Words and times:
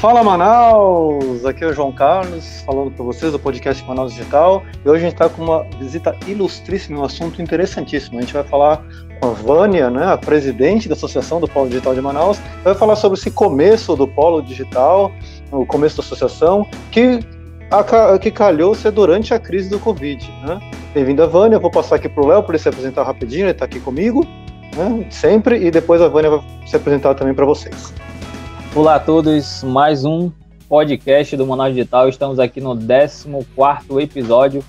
Fala 0.00 0.22
Manaus! 0.22 1.44
Aqui 1.44 1.64
é 1.64 1.66
o 1.66 1.72
João 1.72 1.90
Carlos, 1.90 2.62
falando 2.64 2.92
para 2.92 3.04
vocês 3.04 3.32
do 3.32 3.38
podcast 3.38 3.84
Manaus 3.84 4.12
Digital. 4.12 4.62
E 4.84 4.88
hoje 4.88 4.98
a 4.98 5.08
gente 5.08 5.14
está 5.14 5.28
com 5.28 5.42
uma 5.42 5.64
visita 5.76 6.16
ilustríssima, 6.24 7.00
um 7.00 7.04
assunto 7.04 7.42
interessantíssimo. 7.42 8.16
A 8.16 8.20
gente 8.20 8.32
vai 8.32 8.44
falar 8.44 8.80
com 9.20 9.30
a 9.30 9.32
Vânia, 9.32 9.90
né, 9.90 10.06
a 10.06 10.16
presidente 10.16 10.88
da 10.88 10.94
Associação 10.94 11.40
do 11.40 11.48
Polo 11.48 11.68
Digital 11.68 11.96
de 11.96 12.00
Manaus, 12.00 12.38
vai 12.62 12.76
falar 12.76 12.94
sobre 12.94 13.18
esse 13.18 13.28
começo 13.32 13.96
do 13.96 14.06
Polo 14.06 14.40
Digital, 14.40 15.10
o 15.50 15.66
começo 15.66 15.96
da 15.96 16.04
associação, 16.04 16.64
que, 16.92 17.18
a, 17.68 18.16
que 18.20 18.30
calhou 18.30 18.76
ser 18.76 18.92
durante 18.92 19.34
a 19.34 19.38
crise 19.40 19.68
do 19.68 19.80
Covid. 19.80 20.32
Né? 20.46 20.60
Bem-vinda, 20.94 21.26
Vânia. 21.26 21.58
Vou 21.58 21.72
passar 21.72 21.96
aqui 21.96 22.08
para 22.08 22.22
o 22.22 22.26
Léo 22.28 22.44
para 22.44 22.52
ele 22.52 22.62
se 22.62 22.68
apresentar 22.68 23.02
rapidinho, 23.02 23.46
ele 23.46 23.50
está 23.50 23.64
aqui 23.64 23.80
comigo, 23.80 24.24
né, 24.76 25.06
sempre, 25.10 25.58
e 25.58 25.72
depois 25.72 26.00
a 26.00 26.06
Vânia 26.06 26.30
vai 26.30 26.40
se 26.68 26.76
apresentar 26.76 27.16
também 27.16 27.34
para 27.34 27.44
vocês. 27.44 27.92
Olá 28.78 28.94
a 28.94 29.00
todos, 29.00 29.64
mais 29.64 30.04
um 30.04 30.30
podcast 30.68 31.36
do 31.36 31.44
Manaus 31.44 31.74
Digital. 31.74 32.08
Estamos 32.08 32.38
aqui 32.38 32.60
no 32.60 32.76
14 32.76 34.00
episódio 34.00 34.64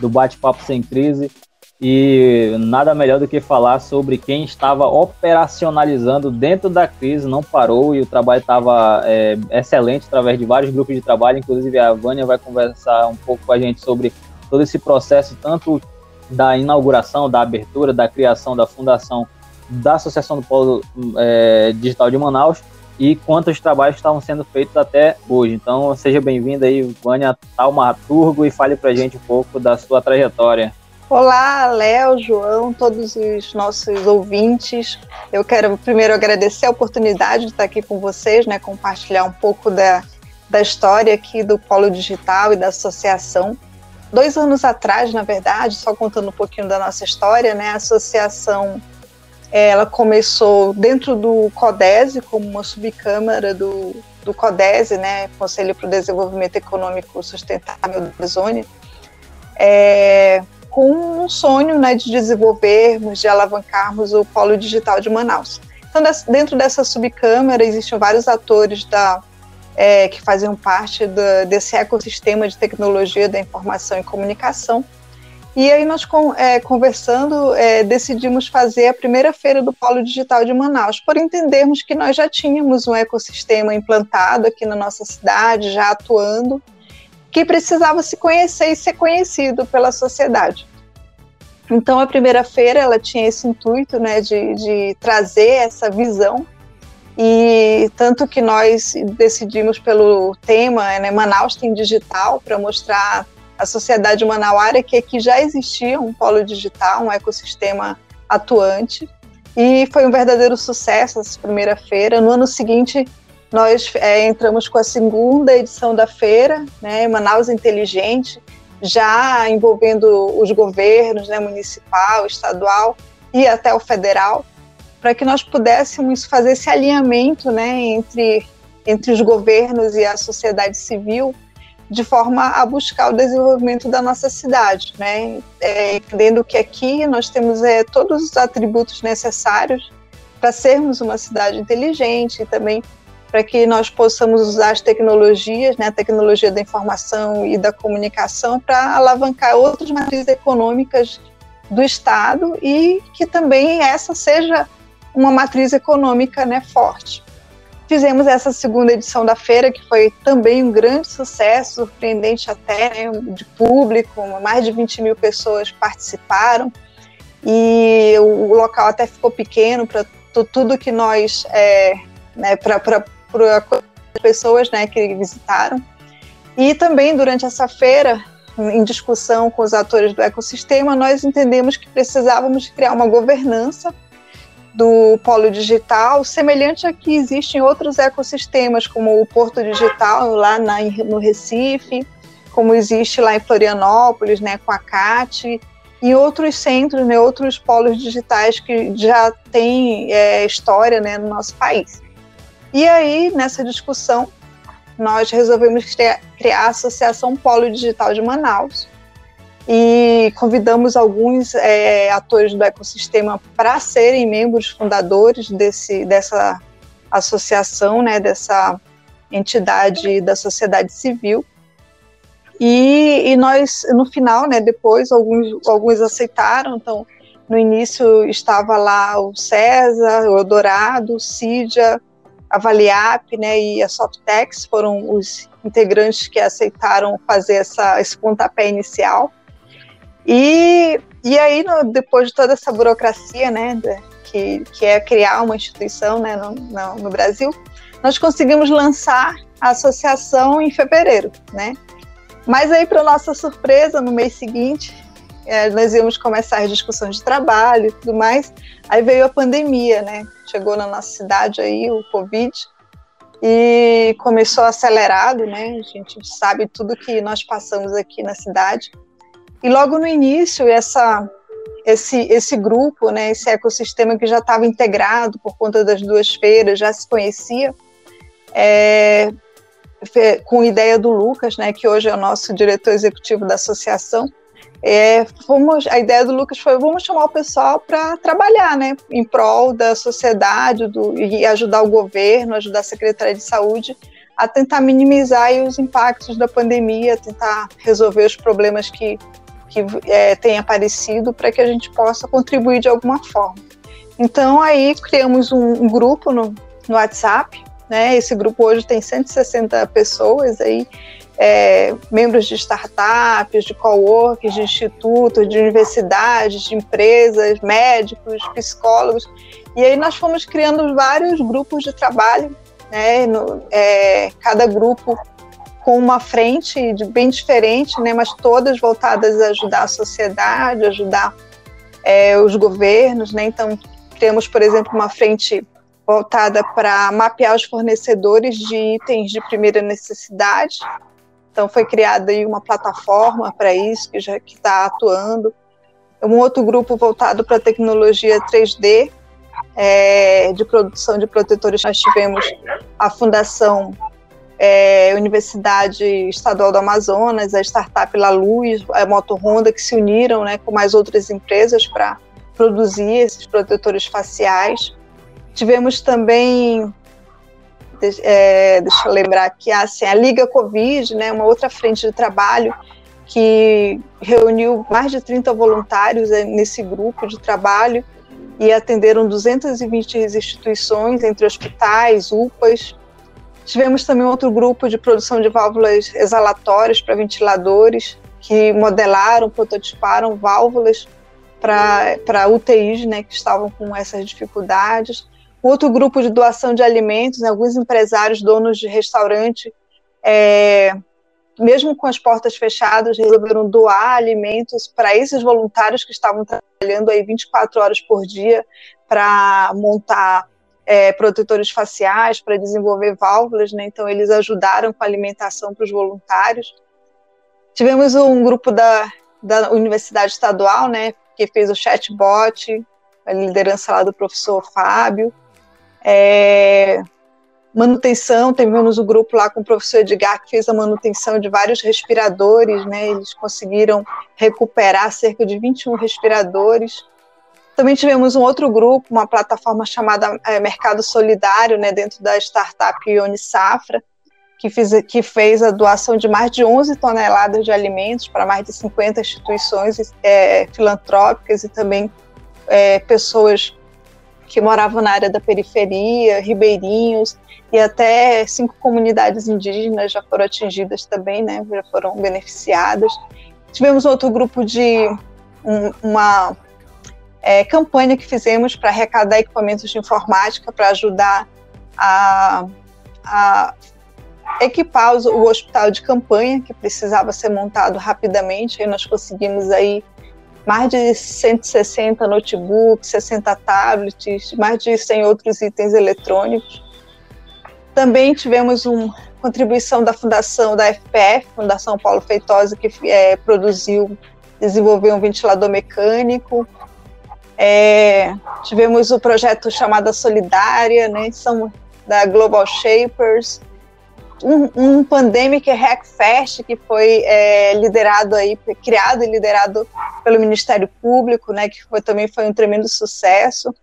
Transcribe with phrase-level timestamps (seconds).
[0.00, 1.30] do Bate-Papo Sem Crise
[1.78, 7.94] e nada melhor do que falar sobre quem estava operacionalizando dentro da crise, não parou
[7.94, 11.36] e o trabalho estava é, excelente através de vários grupos de trabalho.
[11.36, 14.10] Inclusive, a Vânia vai conversar um pouco com a gente sobre
[14.48, 15.82] todo esse processo, tanto
[16.30, 19.28] da inauguração, da abertura, da criação da fundação
[19.68, 20.80] da Associação do Polo
[21.18, 22.62] é, Digital de Manaus
[23.00, 25.54] e quantos trabalhos estavam sendo feitos até hoje.
[25.54, 30.02] Então, seja bem-vinda aí, Vânia Talmaturgo, e fale para a gente um pouco da sua
[30.02, 30.74] trajetória.
[31.08, 34.98] Olá, Léo, João, todos os nossos ouvintes.
[35.32, 39.70] Eu quero primeiro agradecer a oportunidade de estar aqui com vocês, né, compartilhar um pouco
[39.70, 40.04] da,
[40.50, 43.56] da história aqui do Polo Digital e da associação.
[44.12, 48.80] Dois anos atrás, na verdade, só contando um pouquinho da nossa história, né, a associação
[49.50, 55.90] ela começou dentro do CODESE, como uma subcâmara do, do CODESE, né, Conselho para o
[55.90, 58.62] Desenvolvimento Econômico Sustentável da Zona,
[59.56, 65.60] é, com um sonho né, de desenvolvermos, de alavancarmos o polo digital de Manaus.
[65.88, 69.20] Então, dentro dessa subcâmara, existiam vários atores da,
[69.76, 74.84] é, que faziam parte da, desse ecossistema de tecnologia da informação e comunicação,
[75.56, 76.06] e aí nós,
[76.36, 81.82] é, conversando, é, decidimos fazer a primeira feira do Polo Digital de Manaus, por entendermos
[81.82, 86.62] que nós já tínhamos um ecossistema implantado aqui na nossa cidade, já atuando,
[87.32, 90.66] que precisava se conhecer e ser conhecido pela sociedade.
[91.70, 96.46] Então a primeira feira ela tinha esse intuito, né, de, de trazer essa visão
[97.16, 103.26] e tanto que nós decidimos pelo tema, né, Manaus tem digital para mostrar
[103.60, 109.06] a Sociedade Manauara, que aqui já existia um polo digital, um ecossistema atuante,
[109.54, 112.22] e foi um verdadeiro sucesso essa primeira feira.
[112.22, 113.06] No ano seguinte,
[113.52, 118.42] nós é, entramos com a segunda edição da feira, né, Manaus Inteligente,
[118.80, 122.96] já envolvendo os governos, né, municipal, estadual
[123.34, 124.46] e até o federal,
[125.02, 128.46] para que nós pudéssemos fazer esse alinhamento né, entre,
[128.86, 131.34] entre os governos e a sociedade civil
[131.90, 135.42] de forma a buscar o desenvolvimento da nossa cidade, né?
[135.60, 139.90] É, entendendo que aqui nós temos é, todos os atributos necessários
[140.40, 142.82] para sermos uma cidade inteligente e também
[143.30, 148.58] para que nós possamos usar as tecnologias, né, a tecnologia da informação e da comunicação
[148.58, 151.20] para alavancar outras matrizes econômicas
[151.70, 154.68] do Estado e que também essa seja
[155.14, 157.22] uma matriz econômica né, forte.
[157.90, 163.20] Fizemos essa segunda edição da feira, que foi também um grande sucesso, surpreendente até, né,
[163.32, 166.72] de público, mais de 20 mil pessoas participaram,
[167.44, 170.06] e o, local até ficou pequeno para
[170.52, 171.94] tudo que nós, é,
[172.36, 173.04] né, para
[174.22, 175.82] pessoas né, que visitaram.
[176.56, 178.24] E também durante essa feira,
[178.56, 183.92] em discussão com os atores do ecossistema, nós entendemos que precisávamos criar uma governança
[184.74, 190.58] do polo digital, semelhante a que existe em outros ecossistemas, como o Porto Digital lá
[190.58, 192.06] na, no Recife,
[192.52, 195.60] como existe lá em Florianópolis, né, com a CAT,
[196.02, 201.54] e outros centros, né, outros polos digitais que já têm é, história né, no nosso
[201.56, 202.02] país.
[202.72, 204.28] E aí, nessa discussão,
[204.96, 208.88] nós resolvemos criar, criar a Associação Polo Digital de Manaus,
[209.72, 216.60] e convidamos alguns é, atores do ecossistema para serem membros fundadores desse, dessa
[217.08, 218.80] associação, né, dessa
[219.30, 221.44] entidade da sociedade civil.
[222.58, 227.06] E, e nós, no final, né, depois, alguns, alguns aceitaram, então,
[227.48, 232.00] no início estava lá o César, o Eldorado, o Cidia,
[232.50, 238.68] a Valiap né, e a Softex foram os integrantes que aceitaram fazer essa, esse pontapé
[238.68, 239.32] inicial.
[240.26, 243.80] E, e aí, no, depois de toda essa burocracia, né,
[244.24, 247.50] que, que é criar uma instituição né, no, no, no Brasil,
[248.02, 251.74] nós conseguimos lançar a associação em fevereiro, né?
[252.46, 254.94] Mas aí, para nossa surpresa, no mês seguinte,
[255.46, 258.52] é, nós íamos começar as discussões de trabalho e tudo mais.
[258.88, 260.24] Aí veio a pandemia, né?
[260.46, 262.52] Chegou na nossa cidade aí o Covid.
[263.42, 265.78] e começou acelerado, né?
[265.78, 268.90] A gente sabe tudo que nós passamos aqui na cidade.
[269.62, 271.28] E logo no início, essa,
[271.84, 276.78] esse, esse grupo, né, esse ecossistema que já estava integrado por conta das duas feiras,
[276.78, 277.74] já se conhecia,
[278.52, 279.32] é,
[280.44, 284.30] com ideia do Lucas, né, que hoje é o nosso diretor executivo da associação,
[284.82, 289.22] é, fomos, a ideia do Lucas foi vamos chamar o pessoal para trabalhar, né, em
[289.22, 293.94] prol da sociedade do, e ajudar o governo, ajudar a Secretaria de Saúde
[294.34, 299.18] a tentar minimizar os impactos da pandemia, tentar resolver os problemas que,
[299.70, 303.54] que é, têm aparecido para que a gente possa contribuir de alguma forma.
[304.18, 306.54] Então aí criamos um, um grupo no,
[306.86, 308.16] no WhatsApp, né?
[308.16, 310.86] Esse grupo hoje tem 160 pessoas aí
[311.38, 319.26] é, membros de startups, de coworks, de institutos, de universidades, de empresas, médicos, psicólogos.
[319.74, 322.54] E aí nós fomos criando vários grupos de trabalho,
[322.92, 325.18] né, no, é, cada grupo
[325.84, 331.34] com uma frente bem diferente, né, mas todas voltadas a ajudar a sociedade, ajudar
[332.04, 333.32] é, os governos.
[333.32, 333.78] Né, então,
[334.18, 335.66] temos, por exemplo, uma frente
[336.06, 340.78] voltada para mapear os fornecedores de itens de primeira necessidade,
[341.52, 345.52] então foi criada aí uma plataforma para isso que já está atuando.
[346.22, 349.10] Um outro grupo voltado para tecnologia 3D
[349.74, 351.82] é, de produção de protetores.
[351.82, 352.44] Nós tivemos
[352.98, 353.92] a Fundação
[354.62, 360.44] é, Universidade Estadual do Amazonas, a startup La Luz, a Moto Honda, que se uniram
[360.44, 362.18] né, com mais outras empresas para
[362.54, 364.94] produzir esses protetores faciais.
[365.54, 366.92] Tivemos também
[368.22, 372.74] é, deixa eu lembrar que assim, a Liga Covid, né, uma outra frente de trabalho
[373.24, 378.04] que reuniu mais de 30 voluntários é, nesse grupo de trabalho
[378.58, 382.94] e atenderam 220 instituições, entre hospitais, UPAs.
[383.70, 391.06] Tivemos também outro grupo de produção de válvulas exalatórias para ventiladores, que modelaram, prototiparam válvulas
[391.60, 395.28] para UTIs né, que estavam com essas dificuldades.
[395.62, 399.72] Outro grupo de doação de alimentos, né, alguns empresários, donos de restaurante,
[400.20, 400.92] é,
[401.56, 407.22] mesmo com as portas fechadas, resolveram doar alimentos para esses voluntários que estavam trabalhando aí
[407.22, 408.66] 24 horas por dia
[409.06, 410.49] para montar
[410.90, 413.84] é, protetores faciais, para desenvolver válvulas, né?
[413.84, 416.74] Então eles ajudaram com a alimentação para os voluntários.
[417.72, 419.08] Tivemos um grupo da,
[419.40, 422.84] da Universidade Estadual, né, que fez o chatbot,
[423.24, 425.32] a liderança lá do professor Fábio.
[426.04, 427.00] É,
[427.72, 431.80] manutenção, tivemos um grupo lá com o professor Edgar que fez a manutenção de vários
[431.82, 433.10] respiradores, né?
[433.10, 434.04] Eles conseguiram
[434.34, 437.08] recuperar cerca de 21 respiradores.
[437.76, 442.98] Também tivemos um outro grupo, uma plataforma chamada é, Mercado Solidário, né, dentro da startup
[443.20, 444.02] Unisafra,
[444.58, 448.66] que, fiz, que fez a doação de mais de 11 toneladas de alimentos para mais
[448.66, 452.10] de 50 instituições é, filantrópicas e também
[452.66, 453.74] é, pessoas
[454.46, 457.38] que moravam na área da periferia, ribeirinhos,
[457.72, 463.12] e até cinco comunidades indígenas já foram atingidas também, né, já foram beneficiadas.
[463.72, 465.08] Tivemos outro grupo de
[465.64, 466.56] um, uma
[467.42, 471.48] é, campanha que fizemos para arrecadar equipamentos de informática para ajudar
[471.96, 472.66] a,
[473.24, 473.74] a
[474.60, 478.82] equipar o hospital de campanha que precisava ser montado rapidamente.
[478.82, 480.04] Aí nós conseguimos aí
[480.66, 486.82] mais de 160 notebooks, 60 tablets, mais de 100 outros itens eletrônicos.
[487.94, 494.16] Também tivemos uma contribuição da fundação da FPF, Fundação Paulo Feitosa, que é, produziu,
[494.60, 496.68] desenvolveu um ventilador mecânico.
[497.62, 501.70] É, tivemos o projeto chamado Solidária, né, são
[502.06, 503.60] da Global Shapers,
[504.42, 509.86] um, um Pandemic Hackfest que foi é, liderado aí, criado e liderado
[510.24, 513.74] pelo Ministério Público, né, que foi, também foi um tremendo sucesso.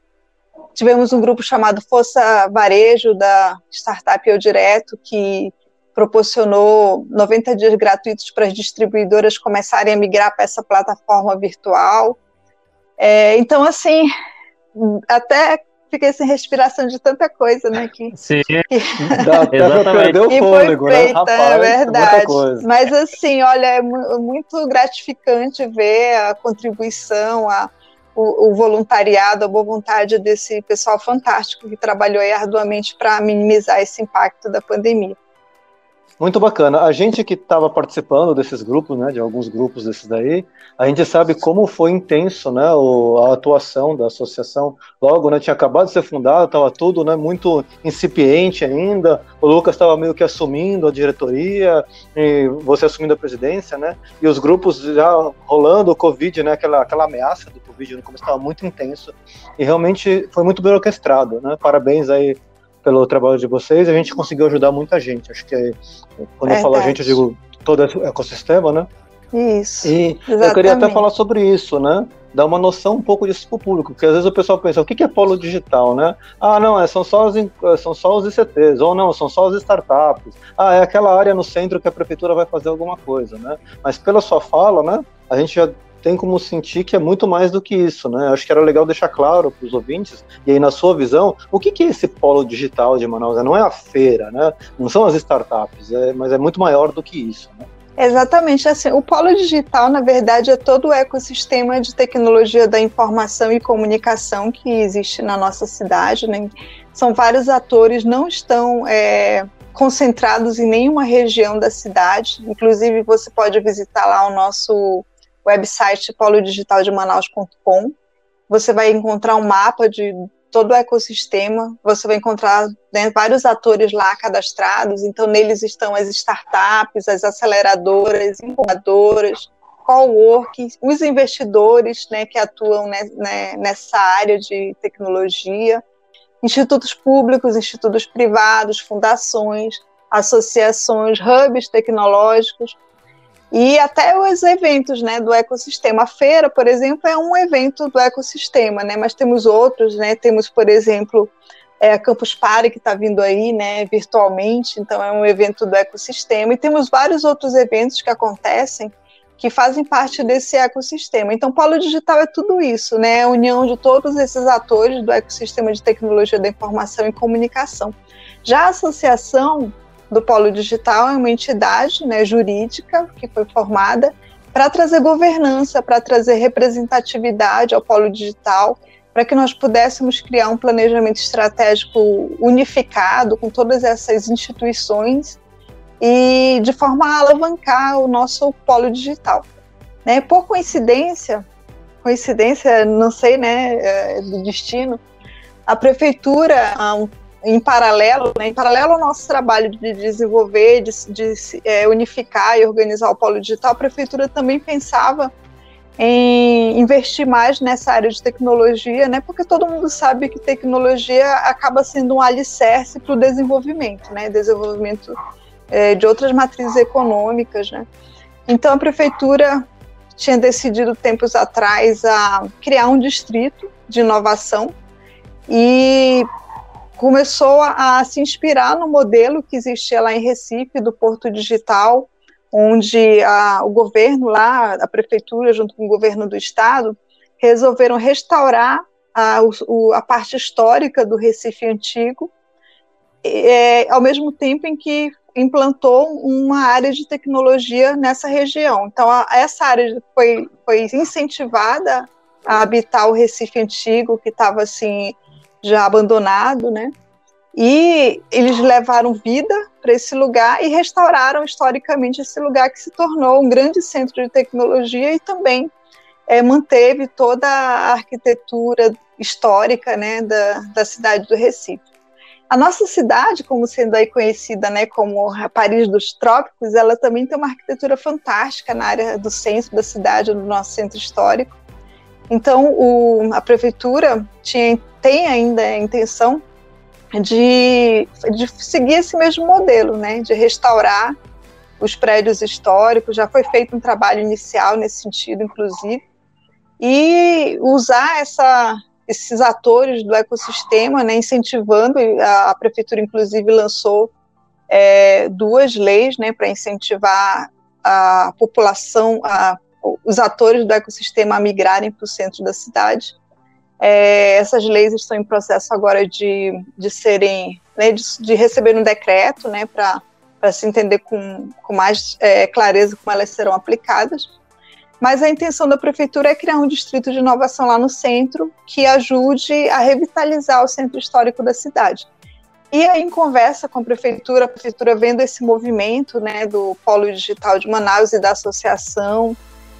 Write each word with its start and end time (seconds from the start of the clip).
Tivemos 0.74 1.13
um 1.13 1.22
grupo 1.22 1.43
chamado 1.43 1.79
Força 1.79 2.48
Varejo 2.51 3.13
da 3.13 3.60
startup 3.72 4.27
Eu 4.27 4.39
Direto, 4.39 4.98
que 5.03 5.53
proporcionou 5.93 7.05
90 7.12 7.55
dias 7.55 7.75
gratuitos 7.75 8.31
para 8.31 8.48
as 8.48 8.53
distribuidoras 8.55 9.38
começarem 9.38 9.93
a 9.93 9.98
migrar 9.98 10.36
para 10.36 10.46
essa 10.46 10.63
plataforma 10.63 11.38
virtual. 11.38 12.17
É, 12.97 13.37
então, 13.37 13.63
assim, 13.63 14.07
até 15.07 15.61
fiquei 15.89 16.11
sem 16.13 16.27
respiração 16.27 16.87
de 16.87 16.99
tanta 16.99 17.29
coisa, 17.29 17.69
né? 17.69 17.87
Que, 17.87 18.11
Sim, 18.15 18.41
que, 18.43 18.59
exatamente. 19.53 20.17
o 20.19 20.29
fôlego, 20.29 20.85
foi 20.85 20.95
feita, 20.95 21.13
né? 21.13 21.19
Rapaz, 21.19 21.39
é 21.39 21.77
verdade. 21.77 22.65
Mas 22.65 22.93
assim, 22.93 23.41
olha, 23.41 23.65
é 23.65 23.81
muito 23.81 24.67
gratificante 24.67 25.65
ver 25.67 26.15
a 26.15 26.35
contribuição, 26.35 27.49
a, 27.49 27.69
o, 28.15 28.49
o, 28.49 28.55
voluntariado, 28.55 29.45
a 29.45 29.47
boa 29.47 29.63
vontade 29.63 30.19
desse 30.19 30.61
pessoal 30.61 30.99
fantástico 30.99 31.69
que 31.69 31.77
trabalhou 31.77 32.21
arduamente 32.33 32.95
para 32.97 33.21
minimizar 33.21 33.79
esse 33.79 34.01
impacto 34.01 34.49
da 34.51 34.61
pandemia. 34.61 35.15
Muito 36.19 36.39
bacana. 36.39 36.81
A 36.81 36.91
gente 36.91 37.24
que 37.24 37.36
estava 37.36 37.69
participando 37.69 38.33
desses 38.33 38.63
grupos, 38.63 38.97
né, 38.97 39.12
de 39.12 39.19
alguns 39.19 39.47
grupos 39.47 39.83
desses 39.83 40.07
daí, 40.07 40.43
a 40.75 40.88
gente 40.88 41.05
sabe 41.05 41.36
como 41.36 41.67
foi 41.67 41.91
intenso, 41.91 42.51
né, 42.51 42.74
o, 42.74 43.19
a 43.19 43.33
atuação 43.33 43.95
da 43.95 44.07
associação. 44.07 44.75
Logo, 45.00 45.29
né, 45.29 45.39
tinha 45.39 45.53
acabado 45.53 45.86
de 45.86 45.91
ser 45.91 46.01
fundada, 46.01 46.45
estava 46.45 46.71
tudo, 46.71 47.03
né, 47.03 47.15
muito 47.15 47.63
incipiente 47.83 48.65
ainda. 48.65 49.21
O 49.39 49.45
Lucas 49.45 49.75
estava 49.75 49.95
meio 49.95 50.15
que 50.15 50.24
assumindo 50.24 50.88
a 50.88 50.91
diretoria, 50.91 51.86
e 52.15 52.47
você 52.62 52.86
assumindo 52.86 53.13
a 53.13 53.17
presidência, 53.17 53.77
né, 53.77 53.95
e 54.19 54.27
os 54.27 54.39
grupos 54.39 54.81
já 54.81 55.12
rolando 55.45 55.91
o 55.91 55.95
Covid, 55.95 56.41
né, 56.41 56.53
aquela, 56.53 56.81
aquela 56.81 57.05
ameaça 57.05 57.51
do 57.51 57.59
Covid 57.59 57.95
no 57.95 58.01
começo 58.01 58.24
estava 58.24 58.39
muito 58.39 58.65
intenso 58.65 59.13
e 59.59 59.63
realmente 59.63 60.27
foi 60.31 60.43
muito 60.43 60.63
bem 60.63 60.74
orquestrado, 60.74 61.39
né. 61.41 61.55
Parabéns 61.62 62.09
aí 62.09 62.36
pelo 62.88 63.06
trabalho 63.06 63.38
de 63.38 63.48
vocês, 63.48 63.89
a 63.89 63.91
gente 63.91 64.15
conseguiu 64.15 64.46
ajudar 64.46 64.72
muita 64.72 64.98
gente. 64.98 65.29
Acho 65.29 65.46
que 65.46 65.74
quando 66.39 66.53
eu 66.53 66.62
falo 66.62 66.75
a 66.77 66.79
gente, 66.79 67.01
eu 67.01 67.06
digo 67.06 67.38
todo 67.65 67.82
o 67.82 68.06
ecossistema, 68.06 68.72
né? 68.72 68.88
Isso. 69.34 69.89
E 69.89 70.12
exatamente. 70.12 70.48
eu 70.48 70.53
queria 70.53 70.72
até 70.72 70.89
falar 70.89 71.10
sobre 71.10 71.46
isso, 71.46 71.82
né? 71.82 72.08
Dar 72.34 72.46
uma 72.46 72.58
noção 72.58 72.96
um 72.96 73.01
pouco 73.01 73.27
disso 73.27 73.46
para 73.50 73.58
o 73.58 73.60
público, 73.60 73.91
porque 73.91 74.06
às 74.06 74.13
vezes 74.13 74.25
o 74.25 74.32
pessoal 74.32 74.58
pensa, 74.58 74.79
o 74.79 74.86
que 74.86 75.03
é 75.03 75.08
polo 75.10 75.38
digital, 75.38 75.94
né? 75.96 76.15
Ah, 76.39 76.62
não, 76.62 76.79
é, 76.79 76.88
são, 76.88 77.03
só 77.03 77.27
os, 77.27 77.36
são 77.82 77.94
só 77.94 78.15
os 78.15 78.25
ICTs, 78.25 78.79
ou 78.79 78.96
não, 78.96 79.12
são 79.12 79.27
só 79.27 79.50
as 79.50 79.56
startups. 79.56 80.34
Ah, 80.58 80.75
é 80.75 80.82
aquela 80.82 81.13
área 81.13 81.36
no 81.36 81.44
centro 81.44 81.82
que 81.82 81.89
a 81.89 81.91
prefeitura 81.91 82.34
vai 82.34 82.46
fazer 82.46 82.70
alguma 82.70 82.96
coisa, 82.96 83.38
né? 83.38 83.58
Mas 83.84 83.98
pela 83.98 84.22
sua 84.22 84.39
fala, 84.39 84.82
né? 84.82 85.06
A 85.29 85.36
gente 85.36 85.53
já 85.53 85.70
tem 86.07 86.15
como 86.15 86.39
sentir 86.39 86.85
que 86.85 86.95
é 86.95 86.99
muito 86.99 87.27
mais 87.27 87.51
do 87.51 87.61
que 87.61 87.75
isso, 87.75 88.07
né? 88.07 88.29
Acho 88.29 88.45
que 88.45 88.51
era 88.53 88.61
legal 88.61 88.85
deixar 88.85 89.09
claro 89.09 89.51
para 89.51 89.67
os 89.67 89.73
ouvintes, 89.73 90.23
e 90.45 90.51
aí 90.51 90.59
na 90.59 90.71
sua 90.71 90.95
visão, 90.95 91.35
o 91.51 91.59
que, 91.59 91.69
que 91.69 91.83
é 91.83 91.87
esse 91.87 92.07
polo 92.07 92.45
digital 92.45 92.97
de 92.97 93.05
Manaus? 93.05 93.43
Não 93.43 93.57
é 93.57 93.59
a 93.59 93.69
feira, 93.69 94.31
né? 94.31 94.53
Não 94.79 94.87
são 94.87 95.03
as 95.03 95.15
startups, 95.15 95.91
é, 95.91 96.13
mas 96.13 96.31
é 96.31 96.37
muito 96.37 96.61
maior 96.61 96.93
do 96.93 97.03
que 97.03 97.29
isso, 97.29 97.49
né? 97.59 97.65
Exatamente 97.97 98.69
assim. 98.69 98.89
O 98.91 99.01
polo 99.01 99.35
digital, 99.35 99.89
na 99.89 99.99
verdade, 99.99 100.49
é 100.49 100.55
todo 100.55 100.87
o 100.87 100.93
ecossistema 100.93 101.81
de 101.81 101.93
tecnologia 101.93 102.69
da 102.69 102.79
informação 102.79 103.51
e 103.51 103.59
comunicação 103.59 104.49
que 104.49 104.69
existe 104.69 105.21
na 105.21 105.35
nossa 105.35 105.67
cidade. 105.67 106.25
Né? 106.25 106.49
São 106.93 107.13
vários 107.13 107.49
atores, 107.49 108.05
não 108.05 108.29
estão 108.29 108.87
é, 108.87 109.45
concentrados 109.73 110.57
em 110.57 110.67
nenhuma 110.67 111.03
região 111.03 111.59
da 111.59 111.69
cidade. 111.69 112.41
Inclusive, 112.47 113.03
você 113.03 113.29
pode 113.29 113.59
visitar 113.59 114.05
lá 114.05 114.27
o 114.27 114.33
nosso 114.33 115.03
website 115.47 116.13
polodigitaldeManaus.com. 116.13 117.91
Você 118.49 118.73
vai 118.73 118.91
encontrar 118.91 119.35
um 119.35 119.45
mapa 119.45 119.89
de 119.89 120.13
todo 120.51 120.71
o 120.71 120.75
ecossistema, 120.75 121.77
você 121.83 122.07
vai 122.07 122.17
encontrar 122.17 122.67
né, 122.93 123.11
vários 123.11 123.45
atores 123.45 123.91
lá 123.91 124.15
cadastrados, 124.15 125.03
então 125.03 125.27
neles 125.27 125.61
estão 125.61 125.93
as 125.93 126.07
startups, 126.07 127.07
as 127.07 127.23
aceleradoras, 127.23 128.39
incubadoras, 128.41 129.49
coworking, 129.85 130.69
os 130.81 131.01
investidores 131.01 132.07
né, 132.09 132.25
que 132.25 132.39
atuam 132.39 132.87
né, 132.87 133.55
nessa 133.57 133.97
área 133.97 134.39
de 134.39 134.75
tecnologia, 134.81 135.83
institutos 136.41 136.93
públicos, 136.93 137.55
institutos 137.55 138.05
privados, 138.05 138.79
fundações, 138.79 139.75
associações, 140.09 141.19
hubs 141.19 141.67
tecnológicos, 141.69 142.75
e 143.51 143.79
até 143.79 144.17
os 144.17 144.43
eventos 144.43 145.01
né, 145.01 145.19
do 145.19 145.33
ecossistema. 145.33 146.03
A 146.03 146.07
feira, 146.07 146.49
por 146.49 146.67
exemplo, 146.67 147.09
é 147.09 147.17
um 147.17 147.35
evento 147.35 147.87
do 147.89 147.99
ecossistema, 147.99 148.83
né, 148.83 148.97
mas 148.97 149.13
temos 149.13 149.45
outros, 149.45 149.95
né, 149.95 150.15
temos, 150.15 150.49
por 150.49 150.67
exemplo, 150.67 151.29
é, 151.79 151.93
a 151.93 151.99
Campus 151.99 152.35
Party, 152.35 152.69
que 152.69 152.77
está 152.77 152.93
vindo 152.93 153.21
aí 153.21 153.53
né, 153.53 153.85
virtualmente, 153.85 154.79
então 154.79 155.03
é 155.03 155.11
um 155.11 155.25
evento 155.25 155.65
do 155.65 155.75
ecossistema, 155.75 156.53
e 156.53 156.57
temos 156.57 156.89
vários 156.89 157.23
outros 157.23 157.55
eventos 157.55 158.01
que 158.01 158.09
acontecem 158.09 158.91
que 159.37 159.49
fazem 159.49 159.85
parte 159.85 160.23
desse 160.23 160.57
ecossistema. 160.57 161.31
Então, 161.31 161.51
Polo 161.51 161.77
Digital 161.77 162.19
é 162.19 162.25
tudo 162.25 162.59
isso, 162.59 162.97
né? 162.97 163.21
A 163.21 163.27
união 163.27 163.67
de 163.67 163.77
todos 163.77 164.15
esses 164.15 164.47
atores 164.47 165.05
do 165.05 165.11
ecossistema 165.11 165.71
de 165.71 165.83
tecnologia 165.83 166.39
da 166.39 166.49
informação 166.49 167.05
e 167.05 167.13
comunicação. 167.13 167.93
Já 168.43 168.61
a 168.61 168.69
associação 168.69 169.71
do 170.11 170.21
Polo 170.21 170.51
Digital 170.51 171.09
é 171.09 171.17
uma 171.17 171.29
entidade 171.29 172.05
né, 172.05 172.23
jurídica 172.23 173.07
que 173.15 173.27
foi 173.27 173.45
formada 173.45 174.13
para 174.53 174.69
trazer 174.69 175.01
governança, 175.01 175.81
para 175.81 176.01
trazer 176.01 176.35
representatividade 176.35 177.75
ao 177.75 177.81
Polo 177.81 178.09
Digital, 178.09 178.77
para 179.13 179.25
que 179.25 179.35
nós 179.35 179.53
pudéssemos 179.53 180.21
criar 180.21 180.49
um 180.49 180.57
planejamento 180.57 181.17
estratégico 181.17 181.99
unificado 182.39 183.37
com 183.37 183.49
todas 183.49 183.83
essas 183.83 184.29
instituições 184.29 185.39
e 186.01 186.59
de 186.63 186.71
forma 186.71 187.05
a 187.05 187.19
alavancar 187.19 187.99
o 187.99 188.07
nosso 188.07 188.53
Polo 188.65 188.91
Digital. 188.91 189.43
Né, 190.05 190.21
por 190.21 190.47
coincidência, 190.47 191.45
coincidência, 192.01 192.85
não 192.85 193.11
sei, 193.11 193.37
né, 193.37 193.75
é, 193.75 194.21
do 194.21 194.41
destino, 194.41 194.99
a 195.65 195.75
prefeitura, 195.75 196.73
há 196.77 196.95
um 196.95 197.09
em 197.47 197.61
paralelo, 197.61 198.33
né, 198.37 198.49
em 198.49 198.53
paralelo 198.53 198.93
ao 198.93 198.99
nosso 198.99 199.25
trabalho 199.25 199.69
de 199.69 199.93
desenvolver, 199.93 200.81
de, 200.81 200.91
de 201.07 201.33
é, 201.63 201.87
unificar 201.87 202.59
e 202.59 202.65
organizar 202.65 203.09
o 203.09 203.15
polo 203.15 203.39
digital, 203.39 203.71
a 203.71 203.75
prefeitura 203.75 204.27
também 204.27 204.59
pensava 204.59 205.31
em 205.97 206.77
investir 206.77 207.25
mais 207.25 207.61
nessa 207.61 207.93
área 207.93 208.09
de 208.09 208.21
tecnologia, 208.21 209.07
né, 209.07 209.21
porque 209.21 209.45
todo 209.45 209.65
mundo 209.65 209.89
sabe 209.89 210.27
que 210.27 210.37
tecnologia 210.37 211.25
acaba 211.37 211.85
sendo 211.85 212.15
um 212.15 212.21
alicerce 212.21 212.99
para 212.99 213.13
o 213.13 213.15
desenvolvimento, 213.15 214.13
né, 214.13 214.29
desenvolvimento 214.29 215.15
é, 215.71 215.95
de 215.95 216.05
outras 216.05 216.33
matrizes 216.33 216.75
econômicas, 216.75 217.71
né. 217.71 217.87
Então 218.45 218.73
a 218.73 218.77
prefeitura 218.77 219.65
tinha 220.17 220.37
decidido 220.37 220.93
tempos 220.93 221.33
atrás 221.33 222.03
a 222.03 222.45
criar 222.59 222.89
um 222.89 222.99
distrito 222.99 223.71
de 223.87 224.01
inovação 224.01 224.73
e 225.47 226.25
começou 226.97 227.61
a, 227.61 227.99
a, 227.99 228.03
se 228.03 228.19
inspirar 228.19 228.77
no 228.77 228.87
modelo 228.87 229.43
que 229.43 229.55
existia 229.55 230.01
lá 230.01 230.13
em 230.13 230.21
Recife, 230.21 230.81
do 230.81 230.91
Porto 230.91 231.29
Digital, 231.31 232.09
onde 232.51 233.21
a, 233.23 233.63
o 233.63 233.69
governo 233.69 234.27
lá, 234.27 234.73
a 234.73 234.87
prefeitura, 234.87 235.53
junto 235.53 235.75
com 235.75 235.85
o 235.85 235.89
governo 235.89 236.27
do 236.27 236.35
estado, 236.35 236.97
resolveram 237.37 237.97
restaurar 237.97 238.83
a, 239.13 239.41
o, 239.67 239.93
a 239.93 240.01
parte 240.01 240.35
histórica 240.35 241.05
do 241.05 241.15
Recife 241.15 241.65
antigo, 241.65 242.31
é, 243.23 243.89
ao 243.91 244.01
mesmo 244.01 244.31
tempo 244.31 244.65
em 244.65 244.75
que 244.75 245.11
implantou 245.35 246.07
uma 246.25 246.61
área 246.61 246.91
de 246.91 247.07
tecnologia 247.07 247.95
nessa 247.95 248.27
região. 248.27 248.87
Então, 248.87 249.07
essa 249.31 249.65
área 249.65 250.01
foi, 250.15 250.49
foi 250.65 250.81
incentivada 250.81 252.09
a 252.45 252.61
habitar 252.61 253.07
o 253.07 253.11
Recife 253.11 253.59
antigo, 253.59 254.17
que 254.17 254.29
estava 254.29 254.63
assim 254.63 255.13
já 255.63 255.85
abandonado, 255.85 256.71
né? 256.71 256.91
E 257.55 258.21
eles 258.31 258.59
levaram 258.59 259.13
vida 259.13 259.53
para 259.81 259.93
esse 259.93 260.13
lugar 260.13 260.63
e 260.63 260.67
restauraram 260.67 261.43
historicamente 261.43 262.21
esse 262.21 262.39
lugar 262.39 262.69
que 262.69 262.79
se 262.79 262.91
tornou 262.91 263.41
um 263.41 263.49
grande 263.49 263.81
centro 263.81 264.21
de 264.21 264.29
tecnologia 264.29 265.15
e 265.15 265.19
também 265.19 265.71
é, 266.27 266.41
manteve 266.41 267.07
toda 267.07 267.47
a 267.47 267.93
arquitetura 267.93 268.93
histórica 269.17 269.97
né, 269.97 270.21
da, 270.21 270.59
da 270.75 270.85
cidade 270.85 271.27
do 271.27 271.35
Recife. 271.35 271.81
A 272.49 272.55
nossa 272.55 272.85
cidade, 272.85 273.43
como 273.43 273.67
sendo 273.67 273.95
aí 273.95 274.07
conhecida 274.07 274.69
né, 274.69 274.85
como 274.85 275.33
a 275.33 275.49
Paris 275.49 275.87
dos 275.87 276.13
Trópicos, 276.13 276.73
ela 276.73 276.95
também 276.95 277.25
tem 277.25 277.37
uma 277.37 277.47
arquitetura 277.47 277.97
fantástica 277.97 278.73
na 278.73 278.85
área 278.85 279.17
do 279.17 279.29
centro 279.31 279.75
da 279.75 279.83
cidade, 279.83 280.33
no 280.33 280.45
nosso 280.45 280.71
centro 280.71 280.97
histórico. 280.97 281.57
Então, 282.29 282.74
o, 282.74 283.34
a 283.34 283.41
prefeitura 283.41 284.25
tinha, 284.41 284.77
tem 285.01 285.27
ainda 285.27 285.62
a 285.62 285.77
intenção 285.77 286.41
de, 287.22 288.07
de 288.31 288.48
seguir 288.48 288.96
esse 288.96 289.15
mesmo 289.15 289.46
modelo, 289.46 289.96
né, 289.96 290.19
de 290.22 290.34
restaurar 290.34 291.15
os 291.79 291.96
prédios 291.96 292.41
históricos. 292.41 293.15
Já 293.15 293.27
foi 293.27 293.43
feito 293.46 293.75
um 293.75 293.79
trabalho 293.79 294.22
inicial 294.22 294.75
nesse 294.75 295.03
sentido, 295.03 295.43
inclusive, 295.43 296.03
e 296.79 297.57
usar 297.62 298.19
essa, 298.19 298.75
esses 299.07 299.39
atores 299.39 300.03
do 300.03 300.13
ecossistema, 300.13 301.03
né, 301.03 301.15
incentivando, 301.15 301.98
a, 302.19 302.51
a 302.51 302.55
prefeitura 302.55 303.01
inclusive 303.01 303.50
lançou 303.51 304.12
é, 304.69 305.29
duas 305.29 305.75
leis 305.75 306.17
né, 306.17 306.34
para 306.34 306.50
incentivar 306.50 307.50
a 307.81 308.34
população, 308.38 309.22
a 309.24 309.57
os 309.81 310.19
atores 310.19 310.65
do 310.65 310.74
ecossistema 310.74 311.36
a 311.36 311.39
migrarem 311.39 311.91
para 311.91 312.03
o 312.03 312.07
centro 312.07 312.43
da 312.43 312.53
cidade. 312.53 313.15
É, 313.79 314.38
essas 314.38 314.65
leis 314.65 314.93
estão 314.93 315.17
em 315.17 315.24
processo 315.24 315.74
agora 315.74 316.07
de, 316.07 316.63
de 316.77 316.89
serem, 316.89 317.62
né, 317.77 317.91
de, 317.91 318.03
de, 318.19 318.34
receber 318.34 318.75
um 318.75 318.84
decreto, 318.84 319.48
né, 319.48 319.65
para 319.65 320.01
se 320.51 320.65
entender 320.65 321.00
com, 321.00 321.50
com 321.62 321.74
mais 321.75 322.17
é, 322.19 322.48
clareza 322.48 322.96
como 322.96 323.15
elas 323.15 323.29
serão 323.29 323.53
aplicadas. 323.53 324.29
Mas 325.00 325.22
a 325.22 325.29
intenção 325.29 325.67
da 325.67 325.77
prefeitura 325.77 326.29
é 326.29 326.36
criar 326.36 326.57
um 326.57 326.67
distrito 326.67 327.12
de 327.12 327.19
inovação 327.19 327.67
lá 327.67 327.77
no 327.77 327.89
centro 327.89 328.51
que 328.65 328.86
ajude 328.86 329.69
a 329.69 329.77
revitalizar 329.77 330.63
o 330.63 330.67
centro 330.67 330.98
histórico 330.98 331.43
da 331.43 331.53
cidade. 331.53 332.07
E 332.72 332.84
aí, 332.86 333.01
em 333.01 333.10
conversa 333.10 333.69
com 333.69 333.79
a 333.79 333.84
prefeitura, 333.84 334.46
a 334.46 334.48
prefeitura 334.48 334.96
vendo 334.96 335.22
esse 335.22 335.43
movimento 335.43 336.19
né, 336.19 336.46
do 336.46 336.75
Polo 336.84 337.05
Digital 337.05 337.60
de 337.60 337.69
Manaus 337.69 338.12
e 338.12 338.19
da 338.19 338.31
associação, 338.31 339.38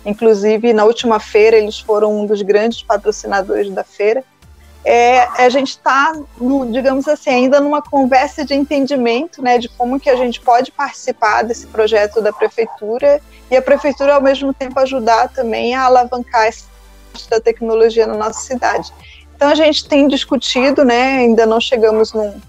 inclusive 0.08 0.72
na 0.72 0.86
última 0.86 1.20
feira 1.20 1.58
eles 1.58 1.80
foram 1.80 2.22
um 2.22 2.26
dos 2.26 2.42
grandes 2.42 2.82
patrocinadores 2.82 3.70
da 3.70 3.84
feira, 3.84 4.24
é, 4.86 5.28
a 5.44 5.50
gente 5.50 5.72
está, 5.72 6.14
digamos 6.72 7.10
assim, 7.10 7.30
ainda 7.30 7.60
numa 7.60 7.82
conversa 7.82 8.46
de 8.46 8.54
entendimento 8.54 9.42
né, 9.42 9.58
de 9.58 9.68
como 9.68 10.00
que 10.00 10.10
a 10.10 10.16
gente 10.16 10.40
pode 10.40 10.72
participar 10.72 11.44
desse 11.44 11.68
projeto 11.68 12.22
da 12.22 12.32
prefeitura 12.32 13.20
e 13.52 13.58
a 13.58 13.62
prefeitura, 13.62 14.16
ao 14.16 14.22
mesmo 14.22 14.54
tempo, 14.54 14.80
ajudar 14.80 15.28
também 15.28 15.76
a 15.76 15.84
alavancar 15.84 16.46
essa 16.46 16.66
da 17.30 17.42
tecnologia 17.42 18.08
na 18.08 18.14
nossa 18.14 18.40
cidade. 18.40 18.94
Então, 19.36 19.50
a 19.50 19.56
gente 19.56 19.90
tem 19.90 20.08
discutido, 20.08 20.86
né, 20.86 21.18
ainda 21.18 21.46
não 21.46 21.60
chegamos 21.60 22.14
num, 22.14 22.40